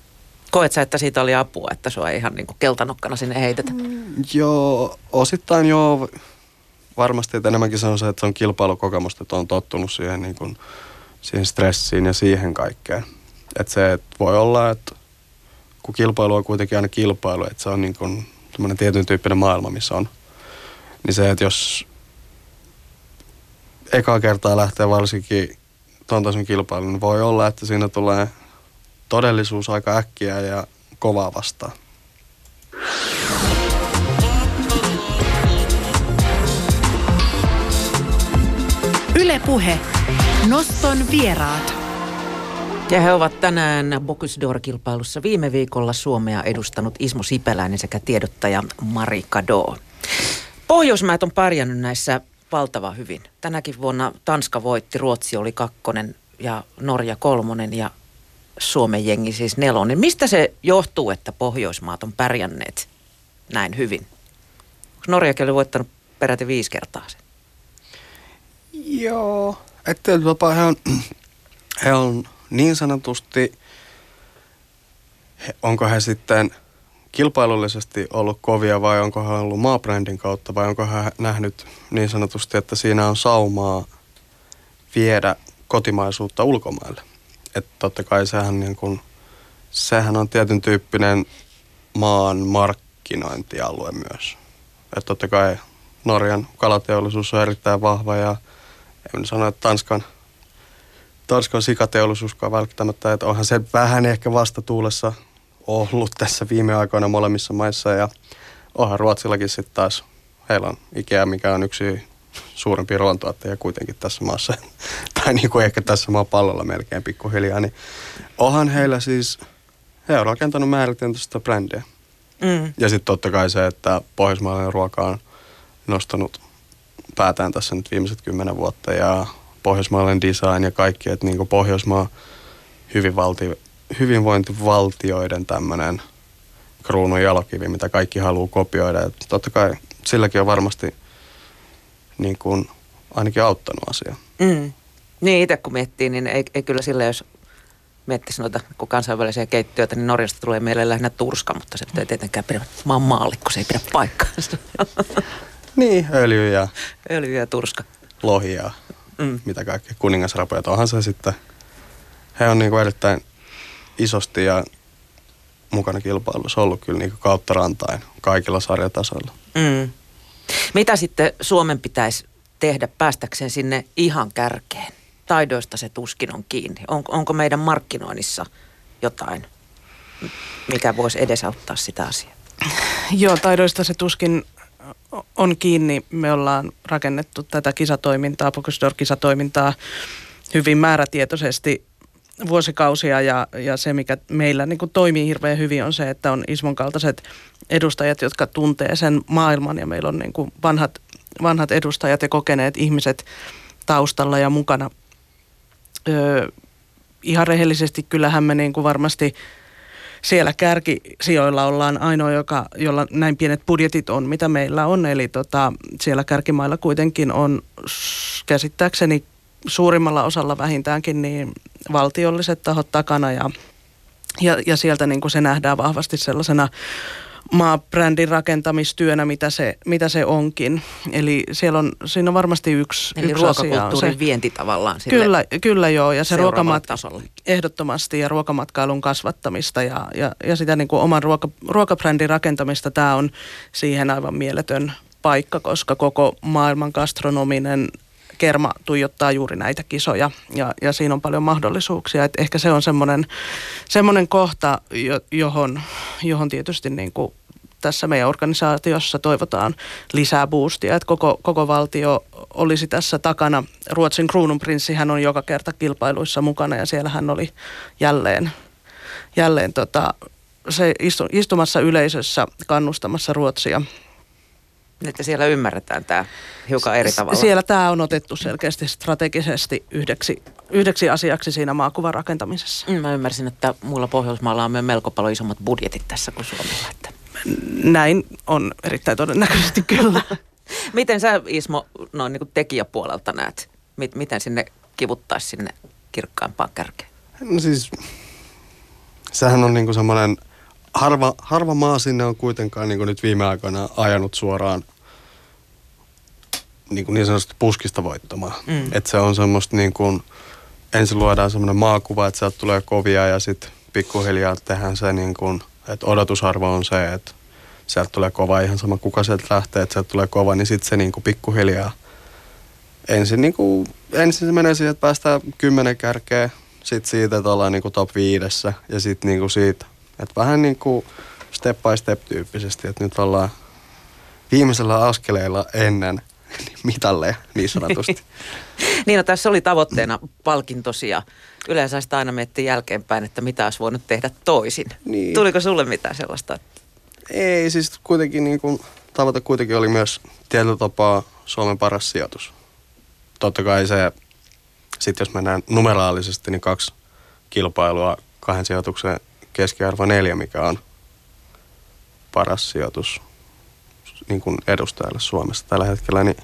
Koet 0.50 0.72
sä, 0.72 0.82
että 0.82 0.98
siitä 0.98 1.22
oli 1.22 1.34
apua, 1.34 1.68
että 1.72 1.90
sua 1.90 2.10
ei 2.10 2.18
ihan 2.18 2.34
niin 2.34 2.46
kuin 2.46 2.56
keltanokkana 2.58 3.16
sinne 3.16 3.40
heitetä? 3.40 3.72
Mm, 3.72 4.14
joo, 4.34 4.98
osittain 5.12 5.66
joo. 5.66 6.08
Varmasti, 6.96 7.36
että 7.36 7.48
enemmänkin 7.48 7.78
se 7.78 7.86
on 7.86 7.98
se, 7.98 8.08
että 8.08 8.20
se 8.20 8.26
on 8.26 8.34
kilpailukokemusta, 8.34 9.24
että 9.24 9.36
on 9.36 9.48
tottunut 9.48 9.92
siihen, 9.92 10.22
niin 10.22 10.34
kuin, 10.34 10.56
siihen 11.22 11.46
stressiin 11.46 12.06
ja 12.06 12.12
siihen 12.12 12.54
kaikkeen. 12.54 13.04
Että 13.60 13.72
se 13.72 13.92
että 13.92 14.16
voi 14.20 14.38
olla, 14.38 14.70
että 14.70 14.94
kun 15.82 15.94
kilpailu 15.94 16.34
on 16.34 16.44
kuitenkin 16.44 16.78
aina 16.78 16.88
kilpailu, 16.88 17.44
että 17.44 17.62
se 17.62 17.68
on 17.68 17.80
niin 17.80 17.94
kuin 17.94 18.26
semmoinen 18.52 18.76
tietyn 18.76 19.06
tyyppinen 19.06 19.38
maailma, 19.38 19.70
missä 19.70 19.94
on. 19.94 20.08
Niin 21.06 21.14
se, 21.14 21.30
että 21.30 21.44
jos 21.44 21.86
eka 23.92 24.20
kertaa 24.20 24.56
lähtee 24.56 24.88
varsinkin 24.88 25.56
tuon 26.06 26.22
tason 26.22 26.44
kilpailuun, 26.44 26.92
niin 26.92 27.00
voi 27.00 27.22
olla, 27.22 27.46
että 27.46 27.66
siinä 27.66 27.88
tulee 27.88 28.28
todellisuus 29.08 29.68
aika 29.68 29.96
äkkiä 29.96 30.40
ja 30.40 30.66
kovaa 30.98 31.34
vastaan. 31.34 31.72
Ylepuhe 39.14 39.78
Noston 40.48 41.10
vieraat. 41.10 41.77
Ja 42.90 43.00
he 43.00 43.12
ovat 43.12 43.40
tänään 43.40 44.00
Bocuse 44.06 44.40
d'Or-kilpailussa 44.40 45.22
viime 45.22 45.52
viikolla 45.52 45.92
Suomea 45.92 46.42
edustanut 46.42 46.94
Ismo 46.98 47.22
Sipeläinen 47.22 47.78
sekä 47.78 48.00
tiedottaja 48.00 48.62
Mari 48.80 49.24
Kado. 49.28 49.76
Pohjoismaat 50.68 51.22
on 51.22 51.30
pärjännyt 51.30 51.78
näissä 51.78 52.20
valtava 52.52 52.90
hyvin. 52.90 53.22
Tänäkin 53.40 53.80
vuonna 53.80 54.12
Tanska 54.24 54.62
voitti, 54.62 54.98
Ruotsi 54.98 55.36
oli 55.36 55.52
kakkonen 55.52 56.14
ja 56.38 56.64
Norja 56.80 57.16
kolmonen 57.16 57.74
ja 57.74 57.90
Suomen 58.58 59.06
jengi 59.06 59.32
siis 59.32 59.56
nelonen. 59.56 59.98
Mistä 59.98 60.26
se 60.26 60.54
johtuu, 60.62 61.10
että 61.10 61.32
Pohjoismaat 61.32 62.02
on 62.02 62.12
pärjänneet 62.12 62.88
näin 63.52 63.76
hyvin? 63.76 64.00
Onko 64.00 65.04
Norjakin 65.08 65.44
oli 65.44 65.54
voittanut 65.54 65.88
peräti 66.18 66.46
viisi 66.46 66.70
kertaa 66.70 67.04
sen? 67.08 67.20
Joo, 68.72 69.58
että 69.86 70.12
he 70.12 70.62
on, 70.64 70.76
he 71.84 71.92
on 71.92 72.24
niin 72.50 72.76
sanotusti, 72.76 73.52
onko 75.62 75.88
he 75.88 76.00
sitten 76.00 76.50
kilpailullisesti 77.12 78.06
ollut 78.12 78.38
kovia 78.40 78.80
vai 78.80 79.00
onko 79.00 79.22
he 79.28 79.28
ollut 79.28 79.60
maabrändin 79.60 80.18
kautta 80.18 80.54
vai 80.54 80.68
onko 80.68 80.86
he 80.86 81.10
nähnyt 81.18 81.66
niin 81.90 82.08
sanotusti, 82.08 82.58
että 82.58 82.76
siinä 82.76 83.06
on 83.06 83.16
saumaa 83.16 83.84
viedä 84.94 85.36
kotimaisuutta 85.68 86.44
ulkomaille. 86.44 87.02
Että 87.54 87.70
totta 87.78 88.04
kai 88.04 88.26
sehän, 88.26 88.60
niin 88.60 88.76
kuin, 88.76 89.00
sehän 89.70 90.16
on 90.16 90.28
tietyn 90.28 90.60
tyyppinen 90.60 91.26
maan 91.94 92.38
markkinointialue 92.38 93.92
myös. 93.92 94.36
Että 94.96 95.06
totta 95.06 95.28
kai 95.28 95.56
Norjan 96.04 96.48
kalateollisuus 96.56 97.34
on 97.34 97.42
erittäin 97.42 97.80
vahva 97.80 98.16
ja 98.16 98.36
en 99.16 99.26
sano, 99.26 99.46
että 99.46 99.60
Tanskan– 99.60 100.04
Tanskan 101.28 101.62
sikateollisuuskaan 101.62 102.52
välttämättä, 102.52 103.12
että 103.12 103.26
onhan 103.26 103.44
se 103.44 103.60
vähän 103.72 104.06
ehkä 104.06 104.32
vastatuulessa 104.32 105.12
ollut 105.66 106.10
tässä 106.18 106.46
viime 106.50 106.74
aikoina 106.74 107.08
molemmissa 107.08 107.54
maissa 107.54 107.90
ja 107.90 108.08
onhan 108.74 109.00
Ruotsillakin 109.00 109.48
sitten 109.48 109.74
taas, 109.74 110.04
heillä 110.48 110.66
on 110.66 110.76
Ikea, 110.94 111.26
mikä 111.26 111.54
on 111.54 111.62
yksi 111.62 112.02
suurempi 112.54 112.98
ruoantuottaja 112.98 113.56
kuitenkin 113.56 113.96
tässä 114.00 114.24
maassa, 114.24 114.54
tai 115.24 115.34
niin 115.34 115.50
kuin 115.50 115.64
ehkä 115.64 115.82
tässä 115.82 116.12
pallolla 116.30 116.64
melkein 116.64 117.02
pikkuhiljaa, 117.02 117.60
niin 117.60 117.74
onhan 118.38 118.68
heillä 118.68 119.00
siis, 119.00 119.38
he 120.08 120.18
on 120.18 120.26
rakentanut 120.26 120.70
määritelmästä 120.70 121.40
brändiä. 121.40 121.82
Mm. 122.40 122.72
Ja 122.78 122.88
sitten 122.88 123.04
totta 123.04 123.30
kai 123.30 123.50
se, 123.50 123.66
että 123.66 124.00
pohjoismaalainen 124.16 124.72
ruoka 124.72 125.02
on 125.02 125.18
nostanut 125.86 126.40
päätään 127.16 127.52
tässä 127.52 127.74
nyt 127.74 127.90
viimeiset 127.90 128.22
kymmenen 128.22 128.56
vuotta 128.56 128.92
ja 128.92 129.26
pohjoismaalainen 129.62 130.20
design 130.20 130.62
ja 130.62 130.70
kaikki, 130.70 131.10
että 131.10 131.26
niin 131.26 131.48
Pohjoismaa 131.48 132.08
hyvinvalti, 132.94 133.58
hyvinvointivaltioiden 134.00 135.46
tämmöinen 135.46 136.02
kruunun 136.82 137.22
jalokivi, 137.22 137.68
mitä 137.68 137.88
kaikki 137.88 138.18
haluaa 138.18 138.48
kopioida. 138.50 139.02
Et 139.02 139.14
totta 139.28 139.50
kai 139.50 139.74
silläkin 140.06 140.40
on 140.40 140.46
varmasti 140.46 140.94
niin 142.18 142.38
kuin 142.38 142.68
ainakin 143.14 143.42
auttanut 143.42 143.88
asia. 143.90 144.16
Mm. 144.38 144.72
Niin 145.20 145.42
itse 145.42 145.56
kun 145.56 145.72
miettii, 145.72 146.08
niin 146.08 146.26
ei, 146.26 146.44
ei 146.54 146.62
kyllä 146.62 146.82
sillä, 146.82 147.04
jos 147.04 147.24
miettisi 148.06 148.40
noita 148.40 148.60
kun 148.78 148.88
kansainvälisiä 148.88 149.46
keittiöitä, 149.46 149.96
niin 149.96 150.06
Norjasta 150.06 150.40
tulee 150.40 150.60
meille 150.60 150.88
lähinnä 150.88 151.10
turska, 151.10 151.54
mutta 151.54 151.78
se 151.78 151.86
ei 151.98 152.06
tietenkään 152.06 152.44
pidä, 152.44 152.60
mä 152.84 152.92
oon 152.92 153.02
maallikko, 153.02 153.50
se 153.50 153.60
ei 153.60 153.66
pidä 153.68 153.80
paikkaansa. 153.92 154.56
Niin, 155.76 156.06
öljy 156.14 156.52
ja... 156.52 156.68
Öljy 157.10 157.34
ja 157.36 157.46
turska. 157.46 157.84
Lohi 158.22 158.54
ja 158.54 158.70
mm. 159.18 159.40
mitä 159.44 159.64
kaikkea, 159.64 159.94
kuningasrapoja. 159.98 160.62
Onhan 160.66 160.88
se 160.88 161.02
sitten, 161.02 161.32
he 162.40 162.48
on 162.48 162.58
niin 162.58 162.70
kuin 162.70 162.80
erittäin 162.80 163.24
isosti 163.98 164.44
ja 164.44 164.64
mukana 165.70 166.00
kilpailussa 166.00 166.60
ollut 166.60 166.84
kyllä 166.84 166.98
niin 166.98 167.10
kuin 167.10 167.20
kautta 167.20 167.54
rantain 167.54 168.00
kaikilla 168.20 168.60
sarjatasoilla. 168.60 169.32
Mm. 169.54 169.90
Mitä 170.74 170.96
sitten 170.96 171.32
Suomen 171.40 171.78
pitäisi 171.78 172.26
tehdä 172.58 172.88
päästäkseen 172.98 173.50
sinne 173.50 173.84
ihan 173.96 174.30
kärkeen? 174.34 174.92
Taidoista 175.26 175.76
se 175.76 175.88
tuskin 175.88 176.34
on 176.34 176.44
kiinni. 176.48 176.80
On, 176.88 177.02
onko 177.08 177.32
meidän 177.32 177.58
markkinoinnissa 177.58 178.46
jotain, 179.02 179.46
mikä 180.72 180.96
voisi 180.96 181.22
edesauttaa 181.22 181.76
sitä 181.76 182.04
asiaa? 182.04 182.32
Joo, 183.10 183.36
taidoista 183.36 183.84
se 183.84 183.94
tuskin 183.94 184.44
on 185.36 185.56
kiinni. 185.56 186.04
Me 186.10 186.32
ollaan 186.32 186.72
rakennettu 186.84 187.42
tätä 187.42 187.72
kisatoimintaa, 187.72 188.50
Pokosdor-kisatoimintaa 188.50 189.72
hyvin 190.54 190.78
määrätietoisesti 190.78 191.84
vuosikausia 192.48 193.20
ja, 193.20 193.46
ja 193.58 193.76
se, 193.76 193.92
mikä 193.92 194.16
meillä 194.30 194.66
niin 194.66 194.78
kuin 194.78 194.90
toimii 194.90 195.26
hirveän 195.26 195.58
hyvin 195.58 195.84
on 195.84 195.92
se, 195.92 196.10
että 196.10 196.32
on 196.32 196.44
Ismon 196.48 196.74
kaltaiset 196.74 197.22
edustajat, 197.70 198.22
jotka 198.22 198.46
tuntee 198.46 198.96
sen 198.96 199.20
maailman 199.26 199.78
ja 199.78 199.86
meillä 199.86 200.08
on 200.08 200.18
niin 200.18 200.32
kuin 200.32 200.52
vanhat, 200.62 200.98
vanhat 201.42 201.72
edustajat 201.72 202.22
ja 202.22 202.28
kokeneet 202.28 202.76
ihmiset 202.76 203.24
taustalla 203.86 204.38
ja 204.38 204.50
mukana. 204.50 204.90
Öö, 206.08 206.48
ihan 207.22 207.46
rehellisesti 207.46 208.02
kyllähän 208.02 208.44
me 208.44 208.54
niin 208.54 208.72
kuin 208.72 208.84
varmasti 208.84 209.34
siellä 210.22 210.52
kärkisijoilla 210.52 211.64
ollaan 211.64 212.02
ainoa, 212.02 212.32
joka, 212.32 212.66
jolla 212.76 213.06
näin 213.10 213.36
pienet 213.36 213.66
budjetit 213.66 214.10
on, 214.10 214.28
mitä 214.28 214.48
meillä 214.48 214.86
on. 214.86 215.06
Eli 215.06 215.28
tota, 215.28 215.72
siellä 216.00 216.24
kärkimailla 216.24 216.76
kuitenkin 216.76 217.32
on 217.32 217.62
käsittääkseni 218.46 219.24
suurimmalla 219.66 220.22
osalla 220.22 220.58
vähintäänkin 220.58 221.22
niin 221.22 221.52
valtiolliset 221.92 222.62
tahot 222.62 222.92
takana 222.92 223.32
ja, 223.32 223.50
ja, 224.40 224.56
ja 224.66 224.76
sieltä 224.76 225.06
niin 225.06 225.20
kuin 225.20 225.30
se 225.30 225.40
nähdään 225.40 225.76
vahvasti 225.76 226.16
sellaisena 226.16 226.68
maabrändin 227.52 228.28
rakentamistyönä, 228.28 229.24
mitä 229.24 229.50
se, 229.50 229.78
mitä 229.86 230.08
se 230.08 230.24
onkin. 230.24 230.82
Eli 231.12 231.44
siellä 231.52 231.78
on, 231.78 231.92
siinä 232.04 232.30
on 232.30 232.34
varmasti 232.34 232.72
yksi, 232.72 233.14
Eli 233.16 233.30
yksi 233.30 233.42
ruokakulttuurin 233.42 234.12
se, 234.12 234.18
vienti 234.18 234.50
tavallaan 234.50 235.00
sille 235.00 235.24
Kyllä, 235.24 235.44
kyllä 235.62 235.88
joo, 235.88 236.12
ja 236.12 236.24
se 236.24 236.36
ruokamat, 236.36 236.82
tasolle. 236.82 237.22
ehdottomasti 237.46 238.18
ja 238.18 238.28
ruokamatkailun 238.28 239.00
kasvattamista 239.00 239.82
ja, 239.82 240.08
ja, 240.14 240.32
ja 240.44 240.56
sitä 240.56 240.76
niin 240.76 240.88
kuin 240.88 241.02
oman 241.02 241.22
ruoka, 241.22 241.48
ruokabrändin 241.68 242.30
rakentamista, 242.30 242.90
tämä 242.90 243.14
on 243.14 243.30
siihen 243.72 244.10
aivan 244.10 244.34
mieletön 244.34 244.92
paikka, 245.22 245.60
koska 245.60 245.96
koko 245.96 246.36
maailman 246.42 246.90
gastronominen 246.94 247.88
kerma 248.38 248.72
tuijottaa 248.84 249.32
juuri 249.32 249.56
näitä 249.56 249.82
kisoja 249.82 250.30
ja, 250.54 250.74
ja 250.82 250.92
siinä 250.92 251.14
on 251.14 251.20
paljon 251.20 251.42
mahdollisuuksia. 251.42 252.24
Et 252.24 252.32
ehkä 252.38 252.58
se 252.58 252.72
on 252.72 252.82
semmoinen, 252.82 253.26
semmoinen 253.88 254.28
kohta, 254.28 254.80
johon, 255.32 255.80
johon 256.22 256.48
tietysti 256.48 256.90
niin 256.90 257.12
kuin 257.12 257.32
tässä 257.80 258.06
meidän 258.06 258.28
organisaatiossa 258.28 259.18
toivotaan 259.18 259.74
lisää 260.12 260.46
boostia, 260.46 260.96
että 260.96 261.06
koko, 261.06 261.38
koko 261.42 261.68
valtio 261.68 262.24
olisi 262.54 262.86
tässä 262.86 263.18
takana. 263.18 263.64
Ruotsin 263.90 264.26
kruununprinssi 264.26 264.94
hän 264.94 265.10
on 265.10 265.22
joka 265.22 265.42
kerta 265.42 265.72
kilpailuissa 265.72 266.42
mukana 266.42 266.76
ja 266.76 266.86
siellä 266.86 267.10
hän 267.10 267.30
oli 267.30 267.50
jälleen, 268.00 268.52
jälleen 269.36 269.72
tota, 269.72 270.14
se 270.68 270.94
istu, 271.00 271.26
istumassa 271.32 271.80
yleisössä 271.80 272.46
kannustamassa 272.66 273.32
Ruotsia 273.32 273.82
että 275.06 275.22
siellä 275.22 275.46
ymmärretään 275.46 276.04
tämä 276.04 276.24
hiukan 276.68 276.96
eri 276.96 277.12
tavalla. 277.12 277.40
Siellä 277.40 277.62
tämä 277.62 277.90
on 277.90 278.00
otettu 278.00 278.36
selkeästi 278.36 278.88
strategisesti 278.88 279.84
yhdeksi, 279.90 280.42
yhdeksi 280.70 281.10
asiaksi 281.10 281.52
siinä 281.52 281.74
maakuvan 281.74 282.14
rakentamisessa. 282.14 282.86
Mm, 282.90 283.00
mä 283.00 283.14
ymmärsin, 283.14 283.46
että 283.46 283.74
muilla 283.82 284.08
Pohjoismailla 284.08 284.64
on 284.64 284.70
myös 284.70 284.84
melko 284.84 285.10
paljon 285.10 285.32
isommat 285.32 285.58
budjetit 285.64 286.02
tässä 286.08 286.32
kuin 286.32 286.44
Suomella. 286.44 286.90
Että. 286.90 287.10
Näin 287.84 288.26
on 288.46 288.74
erittäin 288.82 289.16
todennäköisesti 289.16 289.82
kyllä. 289.82 290.22
Miten 290.92 291.20
sä 291.20 291.40
Ismo 291.46 291.86
noin 292.12 292.32
niin 292.32 292.40
kuin 292.40 292.50
tekijäpuolelta 292.54 293.32
näet? 293.32 293.70
Miten 294.14 294.40
sinne 294.40 294.64
kivuttaisi 294.96 295.46
sinne 295.46 295.74
kirkkaampaan 296.12 296.70
kärkeen? 296.74 297.10
No 297.40 297.60
siis, 297.60 297.90
sehän 299.32 299.64
on 299.64 299.74
niin 299.74 299.94
semmoinen– 299.94 300.36
harva, 300.94 301.34
harva 301.38 301.74
maa 301.74 301.98
sinne 301.98 302.24
on 302.24 302.36
kuitenkaan 302.36 302.88
niin 302.88 303.06
nyt 303.06 303.22
viime 303.22 303.44
aikoina 303.44 303.88
ajanut 303.96 304.34
suoraan 304.34 304.84
niin, 306.90 307.04
kuin 307.04 307.14
niin 307.14 307.26
sanotusti 307.26 307.54
puskista 307.58 308.04
voittamaan. 308.04 308.54
Mm. 308.66 308.88
Että 308.92 309.10
se 309.10 309.16
on 309.16 309.34
semmoista 309.34 309.76
niin 309.76 309.92
kuin, 309.92 310.22
ensin 310.94 311.18
luodaan 311.18 311.50
semmoinen 311.50 311.76
maakuva, 311.76 312.26
että 312.26 312.38
sieltä 312.38 312.58
tulee 312.58 312.80
kovia 312.80 313.26
ja 313.26 313.38
sitten 313.38 313.70
pikkuhiljaa 313.92 314.56
tehdään 314.64 314.96
se 314.96 315.12
niin 315.12 315.34
kuin, 315.34 315.62
että 315.88 316.06
odotusarvo 316.06 316.74
on 316.74 316.84
se, 316.84 317.12
että 317.12 317.32
sieltä 317.86 318.10
tulee 318.12 318.30
kova 318.30 318.60
ihan 318.60 318.78
sama 318.78 318.96
kuka 318.96 319.24
sieltä 319.24 319.44
lähtee, 319.50 319.82
että 319.82 319.92
sieltä 319.92 320.08
tulee 320.08 320.26
kova, 320.26 320.54
niin 320.54 320.66
sitten 320.66 320.88
se 320.88 320.96
niin 320.96 321.12
kuin 321.12 321.24
pikkuhiljaa 321.24 321.92
ensin, 323.08 323.40
niin 323.40 323.52
kuin, 323.52 323.86
ensin 324.12 324.48
se 324.48 324.52
menee 324.52 324.74
siihen, 324.74 324.90
että 324.90 325.00
päästään 325.00 325.40
kymmenen 325.58 325.96
kärkeä, 325.96 326.50
sitten 326.84 327.10
siitä, 327.10 327.36
että 327.36 327.50
ollaan 327.50 327.72
niin 327.72 327.82
kuin 327.82 327.92
top 327.92 328.14
viidessä 328.14 328.72
ja 328.88 329.00
sitten 329.00 329.28
niin 329.28 329.40
kuin 329.40 329.50
siitä 329.50 329.86
että 330.18 330.32
vähän 330.36 330.62
niin 330.62 330.76
kuin 330.76 331.04
step 331.52 331.78
by 331.82 331.96
step 331.96 332.24
tyyppisesti, 332.24 332.88
että 332.88 333.04
nyt 333.04 333.18
ollaan 333.18 333.50
viimeisellä 334.52 335.06
askeleella 335.06 335.66
ennen 335.74 336.20
mitalleja 336.84 337.34
niin 337.54 337.68
sanotusti. 337.68 338.22
niin 339.06 339.16
no, 339.16 339.22
tässä 339.22 339.48
oli 339.48 339.60
tavoitteena 339.60 340.18
palkintosia. 340.44 341.22
yleensä 341.68 342.00
sitä 342.00 342.18
aina 342.18 342.32
miettii 342.32 342.64
jälkeenpäin, 342.64 343.24
että 343.24 343.40
mitä 343.40 343.64
olisi 343.64 343.78
voinut 343.78 344.02
tehdä 344.06 344.30
toisin. 344.44 344.86
Niin. 345.04 345.34
Tuliko 345.34 345.60
sulle 345.60 345.84
mitään 345.84 346.14
sellaista? 346.14 346.58
Ei, 347.30 347.70
siis 347.70 347.92
kuitenkin 348.04 348.44
niin 348.44 348.60
kuin, 348.60 348.80
tavoite 349.14 349.40
kuitenkin 349.40 349.76
oli 349.76 349.88
myös 349.88 350.20
tietyllä 350.48 350.76
tapaa 350.76 351.22
Suomen 351.44 351.78
paras 351.78 352.10
sijoitus. 352.10 352.52
Totta 353.38 353.62
kai 353.62 353.86
se, 353.86 354.12
sitten 354.98 355.24
jos 355.24 355.34
mennään 355.34 355.62
numeraalisesti, 355.68 356.50
niin 356.50 356.60
kaksi 356.60 356.92
kilpailua 357.50 358.16
kahden 358.40 358.64
sijoituksen 358.64 359.20
keskiarvo 359.58 360.06
neljä, 360.06 360.36
mikä 360.36 360.62
on 360.62 360.78
paras 362.32 362.70
sijoitus 362.70 363.20
niin 364.28 364.40
kuin 364.40 364.58
edustajalle 364.66 365.20
Suomessa 365.20 365.64
tällä 365.68 365.84
hetkellä, 365.84 366.24
niin 366.24 366.36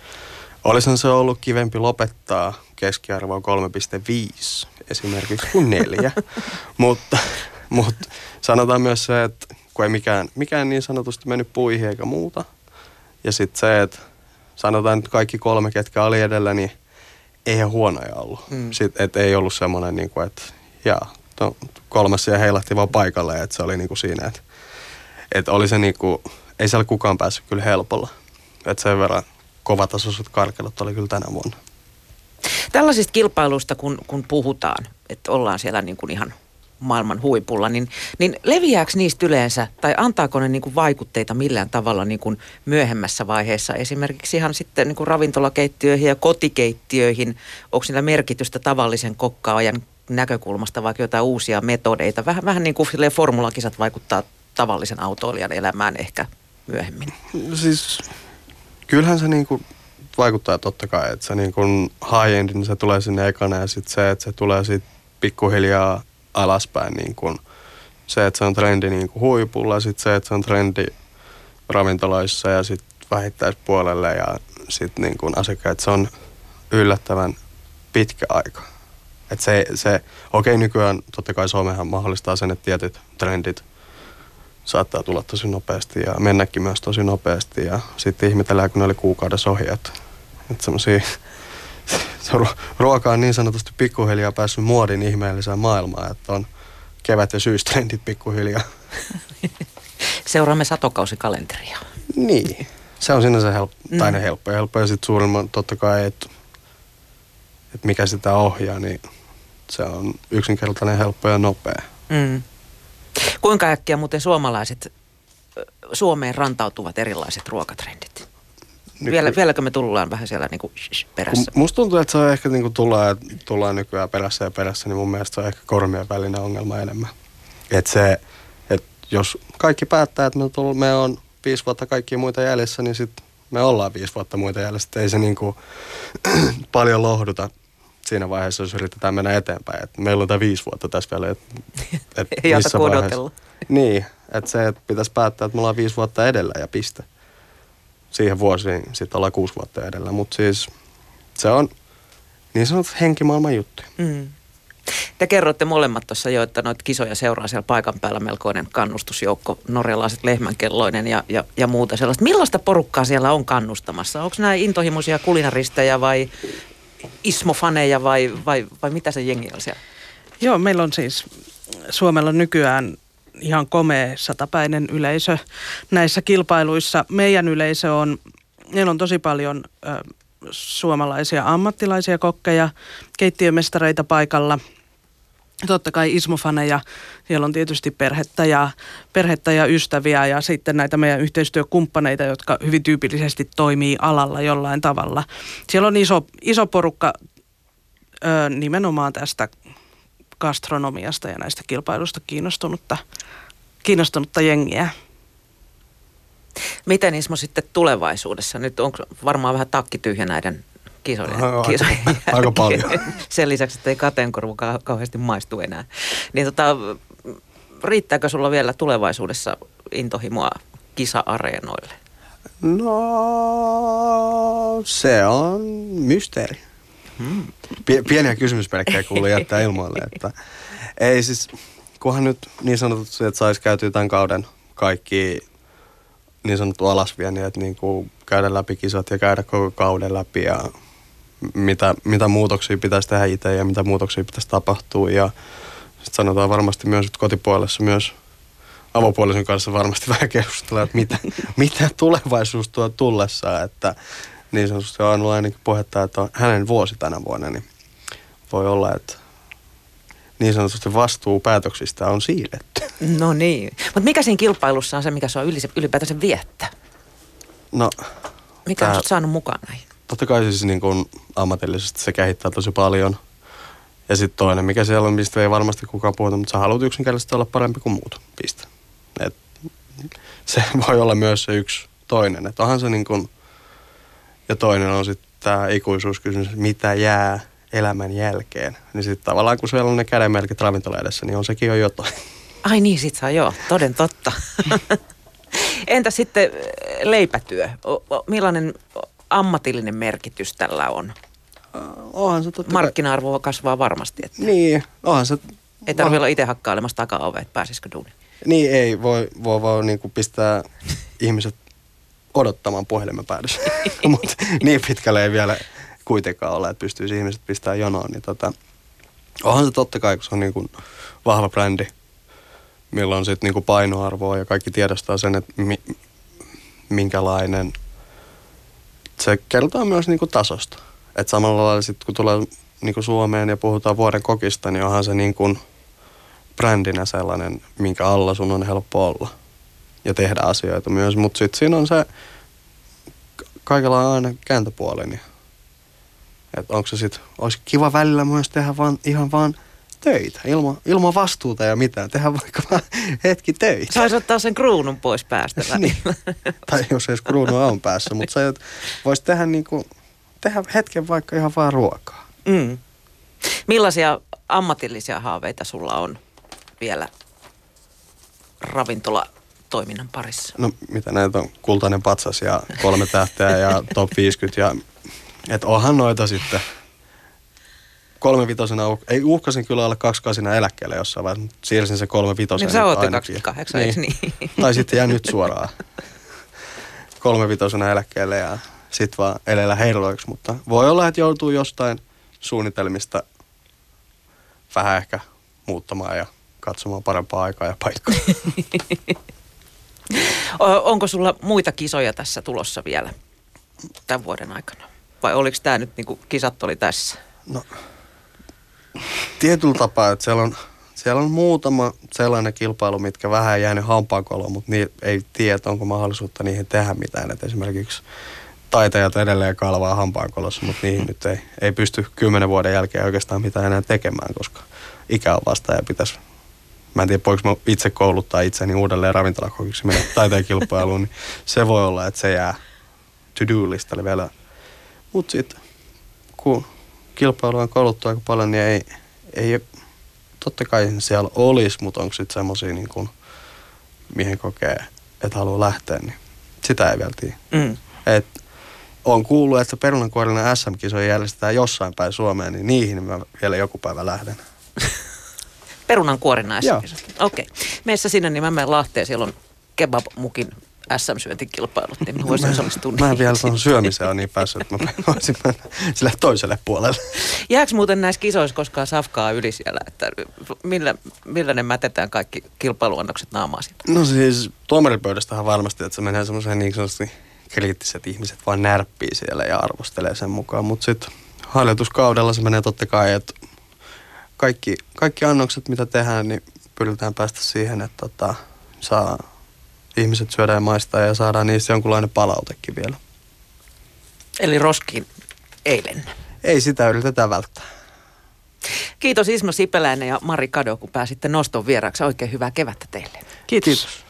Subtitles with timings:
[0.65, 6.13] olisihan se ollut kivempi lopettaa keskiarvoa 3,5 esimerkiksi kuin neljä.
[6.79, 7.19] mutta,
[7.71, 8.09] mutta
[8.41, 12.45] sanotaan myös se, että kun ei mikään, mikään niin sanotusti mennyt puihin eikä muuta.
[13.25, 13.99] Ja sitten se, että
[14.57, 16.73] sanotaan nyt kaikki kolme, ketkä oli edellä, niin
[17.47, 18.51] eihän huonoja ollut.
[18.51, 18.73] Mm.
[18.73, 20.43] Sitten, että ei ollut semmoinen, niin kuin, että
[20.85, 21.57] jaa, no,
[21.89, 24.41] kolmas ja heilahti vaan paikalle, että se oli niinku siinä, että,
[25.35, 26.23] että oli se niinku,
[26.59, 28.09] ei siellä kukaan päässyt kyllä helpolla.
[28.67, 29.23] Että sen verran
[29.63, 31.57] kovatasoiset karkelut oli kyllä tänä vuonna.
[32.73, 36.35] Tällaisista kilpailuista, kun, kun puhutaan, että ollaan siellä niin kuin ihan
[36.81, 42.05] maailman huipulla, niin, niin leviääkö niistä yleensä, tai antaako ne niin kuin vaikutteita millään tavalla
[42.05, 47.37] niin kuin myöhemmässä vaiheessa, esimerkiksi ihan sitten niin kuin ravintolakeittiöihin ja kotikeittiöihin,
[47.73, 52.25] onko niillä merkitystä tavallisen kokkaajan näkökulmasta vaikka jotain uusia metodeita.
[52.25, 54.23] Vähän, vähän niin kuin formulakisat vaikuttaa
[54.55, 56.27] tavallisen autoilijan elämään ehkä
[56.67, 57.13] myöhemmin.
[57.49, 57.99] No siis
[58.87, 59.65] kyllähän se niin kuin
[60.19, 63.95] vaikuttaa totta kai, että se niin kuin high-end, niin se tulee sinne ekana ja sitten
[63.95, 66.03] se, että se tulee sitten pikkuhiljaa
[66.35, 67.39] alaspäin niin kuin
[68.07, 70.87] se, että se on trendi niin kuin huipulla, sitten se, että se on trendi
[71.69, 74.39] ravintoloissa ja sitten vähittäispuolelle ja
[74.69, 76.09] sitten niin kuin asiakkaat, se on
[76.71, 77.35] yllättävän
[77.93, 78.63] pitkä aika.
[79.31, 80.01] Et se, se,
[80.33, 83.65] okei nykyään totta kai Suomehan mahdollistaa sen, että tietyt trendit
[84.65, 88.95] saattaa tulla tosi nopeasti ja mennäkin myös tosi nopeasti ja sitten ihmetellään, kun ne oli
[88.95, 89.91] kuukaudessa ohi, että,
[90.51, 91.01] että semmosia,
[92.23, 92.33] se
[92.79, 96.47] ruoka on niin sanotusti pikkuhiljaa päässyt muodin ihmeelliseen maailmaan, että on
[97.03, 98.63] kevät- ja syystrendit pikkuhiljaa.
[100.27, 101.79] Seuraamme satokausikalenteria.
[102.17, 102.67] Niin,
[103.01, 104.19] se on sinänsä helppo, tai mm.
[104.19, 106.27] helppo ja helppo ja sitten suurimman totta kai, että,
[107.75, 109.01] että mikä sitä ohjaa, niin
[109.71, 111.83] se on yksinkertainen, helppo ja nopea.
[112.09, 112.43] Mm.
[113.41, 114.93] Kuinka äkkiä muuten suomalaiset
[115.93, 118.29] Suomeen rantautuvat erilaiset ruokatrendit?
[119.01, 120.73] Nyky- Vielä, vieläkö me tullaan vähän siellä niin kuin
[121.15, 121.53] perässä?
[121.55, 124.97] Musta tuntuu, että se on ehkä niin kuin tullaan, tullaan nykyään perässä ja perässä, niin
[124.97, 127.11] mun mielestä se on ehkä kormien välinen ongelma enemmän.
[127.71, 128.21] Että se,
[128.71, 132.95] että jos kaikki päättää, että me, tull, me on viisi vuotta kaikkia muita jäljessä, niin
[132.95, 135.01] sitten me ollaan viisi vuotta muita jäljessä.
[135.01, 135.57] Ei se niin kuin,
[136.73, 137.51] paljon lohduta
[138.07, 139.85] siinä vaiheessa, jos yritetään mennä eteenpäin.
[139.85, 141.31] Et meillä on tämä viisi vuotta tässä vielä.
[141.31, 141.39] Et,
[142.17, 143.31] et Ei missä vaiheessa- odotella.
[143.69, 147.05] Niin, että se, että pitäisi päättää, että me ollaan viisi vuotta edellä ja piste.
[148.11, 150.13] Siihen vuosiin sitten ollaan kuusi vuotta edellä.
[150.13, 150.69] Mutta siis
[151.35, 151.69] se on
[152.55, 153.83] niin sanottu henkimaailman juttu.
[153.99, 154.29] Mm.
[155.19, 160.25] Te kerroitte molemmat tuossa jo, että noita kisoja seuraa siellä paikan päällä melkoinen kannustusjoukko, norjalaiset
[160.25, 162.25] lehmänkelloinen ja, ja, ja muuta sellaista.
[162.25, 164.23] Millaista porukkaa siellä on kannustamassa?
[164.23, 166.31] Onko nämä intohimoisia kulinaristeja vai
[167.25, 169.81] ismofaneja vai, vai, vai mitä se jengi on siellä?
[170.41, 171.25] Joo, meillä on siis
[171.91, 172.97] Suomella nykyään
[173.41, 175.39] ihan komea satapäinen yleisö
[175.91, 177.05] näissä kilpailuissa.
[177.11, 178.19] Meidän yleisö on,
[178.73, 180.05] meillä on tosi paljon ö,
[180.51, 182.69] suomalaisia ammattilaisia kokkeja,
[183.19, 184.59] keittiömestareita paikalla.
[185.67, 186.81] Totta kai ismofaneja,
[187.29, 188.71] siellä on tietysti perhettä ja,
[189.13, 195.25] perhettä ja ystäviä ja sitten näitä meidän yhteistyökumppaneita, jotka hyvin tyypillisesti toimii alalla jollain tavalla.
[195.71, 197.13] Siellä on iso, iso porukka
[198.25, 199.49] ö, nimenomaan tästä
[200.41, 202.97] gastronomiasta ja näistä kilpailusta kiinnostunutta,
[203.83, 204.89] kiinnostunutta jengiä.
[206.87, 208.59] Miten Ismo sitten tulevaisuudessa?
[208.59, 208.93] Nyt on
[209.25, 210.65] varmaan vähän takki tyhjä näiden
[211.05, 212.55] kisojen, Aika- kisojen aika jälkeen.
[212.55, 213.01] paljon.
[213.29, 215.85] Sen lisäksi, että ei kateenkorvu kau- kauheasti maistu enää.
[216.33, 216.77] Niin tota,
[217.85, 219.57] riittääkö sulla vielä tulevaisuudessa
[219.93, 220.51] intohimoa
[220.95, 221.93] kisa-areenoille?
[222.63, 222.93] No,
[224.85, 226.59] se on mysteeri.
[227.91, 229.99] Pie- pieniä kysymysmerkkejä kuuluu jättää ilmoille.
[230.13, 230.31] Että
[231.01, 231.49] ei siis,
[232.01, 235.41] kunhan nyt niin sanotusti, että saisi käytyä tämän kauden kaikki
[236.45, 240.65] niin sanottu alasvieni, että niin kuin käydä läpi kisat ja käydä koko kauden läpi ja
[241.55, 245.11] mitä, mitä muutoksia pitäisi tehdä itse ja mitä muutoksia pitäisi tapahtua.
[245.11, 245.31] Ja
[245.89, 248.13] sitten sanotaan varmasti myös, että kotipuolessa myös
[248.95, 251.19] avopuolisen kanssa varmasti vähän keskustellaan, että mitä,
[251.57, 253.95] mitä tulevaisuus tuo tullessaan, että
[254.53, 257.65] niin sanotusti on ollut ainakin puhetta, että on hänen vuosi tänä vuonna, niin
[258.53, 259.15] voi olla, että
[260.39, 262.83] niin sanotusti vastuu päätöksistä on siirretty.
[263.19, 263.77] No niin.
[263.85, 266.71] Mutta mikä siinä kilpailussa on se, mikä se on ylipäätänsä viettää?
[267.73, 267.91] No,
[268.67, 269.89] Mikä on Tää- sut saanut mukaan näihin?
[270.15, 273.17] Totta kai siis niin kuin ammatillisesti se kehittää tosi paljon.
[274.09, 277.35] Ja sitten toinen, mikä siellä on, mistä ei varmasti kukaan puhuta, mutta sä haluat yksinkertaisesti
[277.35, 278.21] olla parempi kuin muut.
[278.43, 278.65] Piste.
[279.21, 279.35] Et
[280.47, 282.47] se voi olla myös se yksi toinen.
[282.47, 283.31] Että onhan se niin kuin,
[284.49, 287.41] ja toinen on sitten tämä ikuisuuskysymys, mitä jää
[287.73, 288.77] elämän jälkeen.
[288.93, 292.13] Niin sitten tavallaan kun siellä on ne kädenmerkit ravintola edessä, niin on sekin jo jotain.
[292.71, 294.33] Ai niin, sit saa joo, toden totta.
[295.87, 296.51] Entä sitten
[297.03, 297.69] leipätyö?
[297.85, 298.75] O- o- millainen
[299.31, 301.13] ammatillinen merkitys tällä on?
[302.13, 304.23] Onhan se totta Markkina-arvo kasvaa varmasti.
[304.25, 305.39] Että Niin, onhan se...
[305.87, 308.15] ei tarvitse olla itse hakkailemassa takaove, että pääsisikö duuniin.
[308.47, 310.63] Niin ei, voi, voi vaan niin kuin pistää
[311.21, 311.55] ihmiset
[312.35, 313.61] odottamaan puhelimen päädyssä.
[314.09, 315.57] Mutta niin pitkälle ei vielä
[316.05, 318.11] kuitenkaan ole, että pystyisi ihmiset pistämään jonoon.
[318.11, 318.53] Niin tota,
[319.45, 320.71] onhan se totta kai, kun se on niin kuin
[321.25, 321.87] vahva brändi,
[322.91, 325.81] millä on sitten niin kuin painoarvoa ja kaikki tiedostaa sen, että mi,
[326.89, 327.73] minkälainen.
[329.25, 330.79] Se kertoo myös niin kuin tasosta.
[331.17, 332.37] Että samalla lailla sitten kun tulee
[332.81, 335.59] niin kuin Suomeen ja puhutaan vuoden kokista, niin onhan se niin kuin
[336.57, 339.29] brändinä sellainen, minkä alla sun on helppo olla
[340.05, 341.17] ja tehdä asioita myös.
[341.17, 342.07] Mutta sitten siinä on se,
[343.37, 345.07] ka- kaikella on aina kääntöpuoli.
[345.07, 345.21] Niin,
[346.57, 349.55] että onko se sitten, olisi kiva välillä myös tehdä vaan, ihan vaan
[350.05, 352.11] töitä, ilman, ilman vastuuta ja mitään.
[352.11, 352.83] Tehdä vaikka vaan
[353.25, 353.93] hetki töitä.
[353.93, 355.97] Saisi ottaa sen kruunun pois päästä niin.
[356.71, 358.41] tai jos edes kruunu on päässä, mutta
[359.05, 359.87] voisi tehdä, niinku,
[360.41, 362.29] tehdä hetken vaikka ihan vaan ruokaa.
[362.45, 362.79] Mm.
[363.67, 366.19] Millaisia ammatillisia haaveita sulla on
[366.81, 367.09] vielä
[368.61, 370.55] ravintolatoiminnan parissa?
[370.59, 374.75] No mitä näitä on, kultainen patsas ja kolme tähteä ja top 50 ja
[375.49, 376.61] et onhan noita sitten.
[378.25, 382.37] Kolme vitosena, uh- ei uhkasin kyllä olla kaksikasina eläkkeelle jossain vaiheessa, mutta siirsin se kolme
[382.37, 382.67] vitosena.
[382.67, 383.43] Niin sä oot jo ainakin.
[383.43, 384.51] 28, eikö niin?
[384.61, 385.69] Tai sitten jää nyt suoraan
[387.21, 388.59] kolme vitosena eläkkeelle ja
[388.91, 392.01] sit vaan elellä herroiksi, mutta voi olla, että joutuu jostain
[392.41, 393.23] suunnitelmista
[394.75, 395.21] vähän ehkä
[395.67, 396.27] muuttamaan ja
[396.61, 398.15] katsomaan parempaa aikaa ja paikkaa.
[400.85, 403.11] Onko sulla muita kisoja tässä tulossa vielä
[404.07, 404.85] tämän vuoden aikana?
[405.23, 407.19] Vai oliko tämä nyt niinku kisat oli tässä?
[407.47, 407.63] No,
[409.39, 410.57] tietyllä tapaa, että siellä on,
[410.95, 416.45] siellä on muutama sellainen kilpailu, mitkä vähän jäänyt hampaankoloon, mutta niin ei tiedä, onko mahdollisuutta
[416.45, 417.31] niihin tehdä mitään.
[417.31, 418.03] Et esimerkiksi
[418.71, 423.67] taitajat edelleen kalvaa hampaankolossa, mutta niihin nyt ei, ei pysty kymmenen vuoden jälkeen oikeastaan mitään
[423.67, 424.61] enää tekemään, koska
[425.09, 426.19] ikä on vasta ja pitäisi
[426.95, 431.11] mä en tiedä voiko mä itse kouluttaa itseni uudelleen ravintolakokiksi mennä taiteen kilpailuun, niin
[431.45, 432.55] se voi olla, että se jää
[433.39, 434.31] to-do-listalle vielä.
[435.13, 435.61] Mutta sitten
[436.37, 436.65] kun
[437.15, 438.81] kilpailu on kouluttu aika paljon, niin ei,
[439.33, 439.61] ei
[440.41, 443.09] totta kai siellä olisi, mutta onko sitten semmoisia niin kuin,
[444.15, 444.77] mihin kokee,
[445.23, 446.15] että haluaa lähteä, niin
[446.65, 447.37] sitä ei vielä tiedä.
[447.51, 447.77] Mm.
[448.07, 448.27] Et
[449.05, 454.07] on kuullut, että perunankuorinen SM-kisoja järjestetään jossain päin Suomeen, niin niihin mä vielä joku päivä
[454.07, 454.37] lähden.
[455.87, 457.03] Perunankuorina SM-kisoja?
[457.19, 457.47] Okei.
[457.53, 457.67] Okay.
[457.85, 459.35] Meissä sinne, niin mä menen Lahteen, siellä on
[459.77, 460.51] kebab-mukin
[460.97, 464.93] SM-syöntikilpailut, niin mä voisin osallistua Mä en vielä tuohon syömiseen ole niin päässyt, että mä
[465.07, 465.63] voisin mennä
[465.95, 466.97] sille toiselle puolelle.
[467.51, 470.11] Jääkö muuten näissä kisoissa koskaan safkaa yli siellä, että
[470.65, 470.95] millä,
[471.25, 476.75] millä ne mätetään kaikki kilpailuannokset naamaa No siis tuomaripöydästähän varmasti, että se menee semmoiseen niin
[476.75, 477.11] sanotusti
[477.49, 481.11] kriittiset ihmiset vaan närppii siellä ja arvostelee sen mukaan, mutta sitten
[481.47, 483.35] hallituskaudella se menee totta kai, että
[484.37, 486.43] kaikki, kaikki annokset, mitä tehdään, niin
[486.75, 488.35] pyritään päästä siihen, että tota,
[488.81, 489.19] saa
[489.97, 492.97] ihmiset syödään ja maistaa ja saadaan niissä jonkunlainen palautekin vielä.
[494.41, 495.07] Eli roskiin
[495.65, 496.05] eilen.
[496.45, 497.65] Ei sitä yritetä välttää.
[498.99, 502.05] Kiitos Ismo Sipeläinen ja Mari Kado, kun pääsitte noston vieraksi.
[502.05, 503.19] Oikein hyvää kevättä teille.
[503.47, 503.65] Kiitos.
[503.65, 504.04] Kiitos.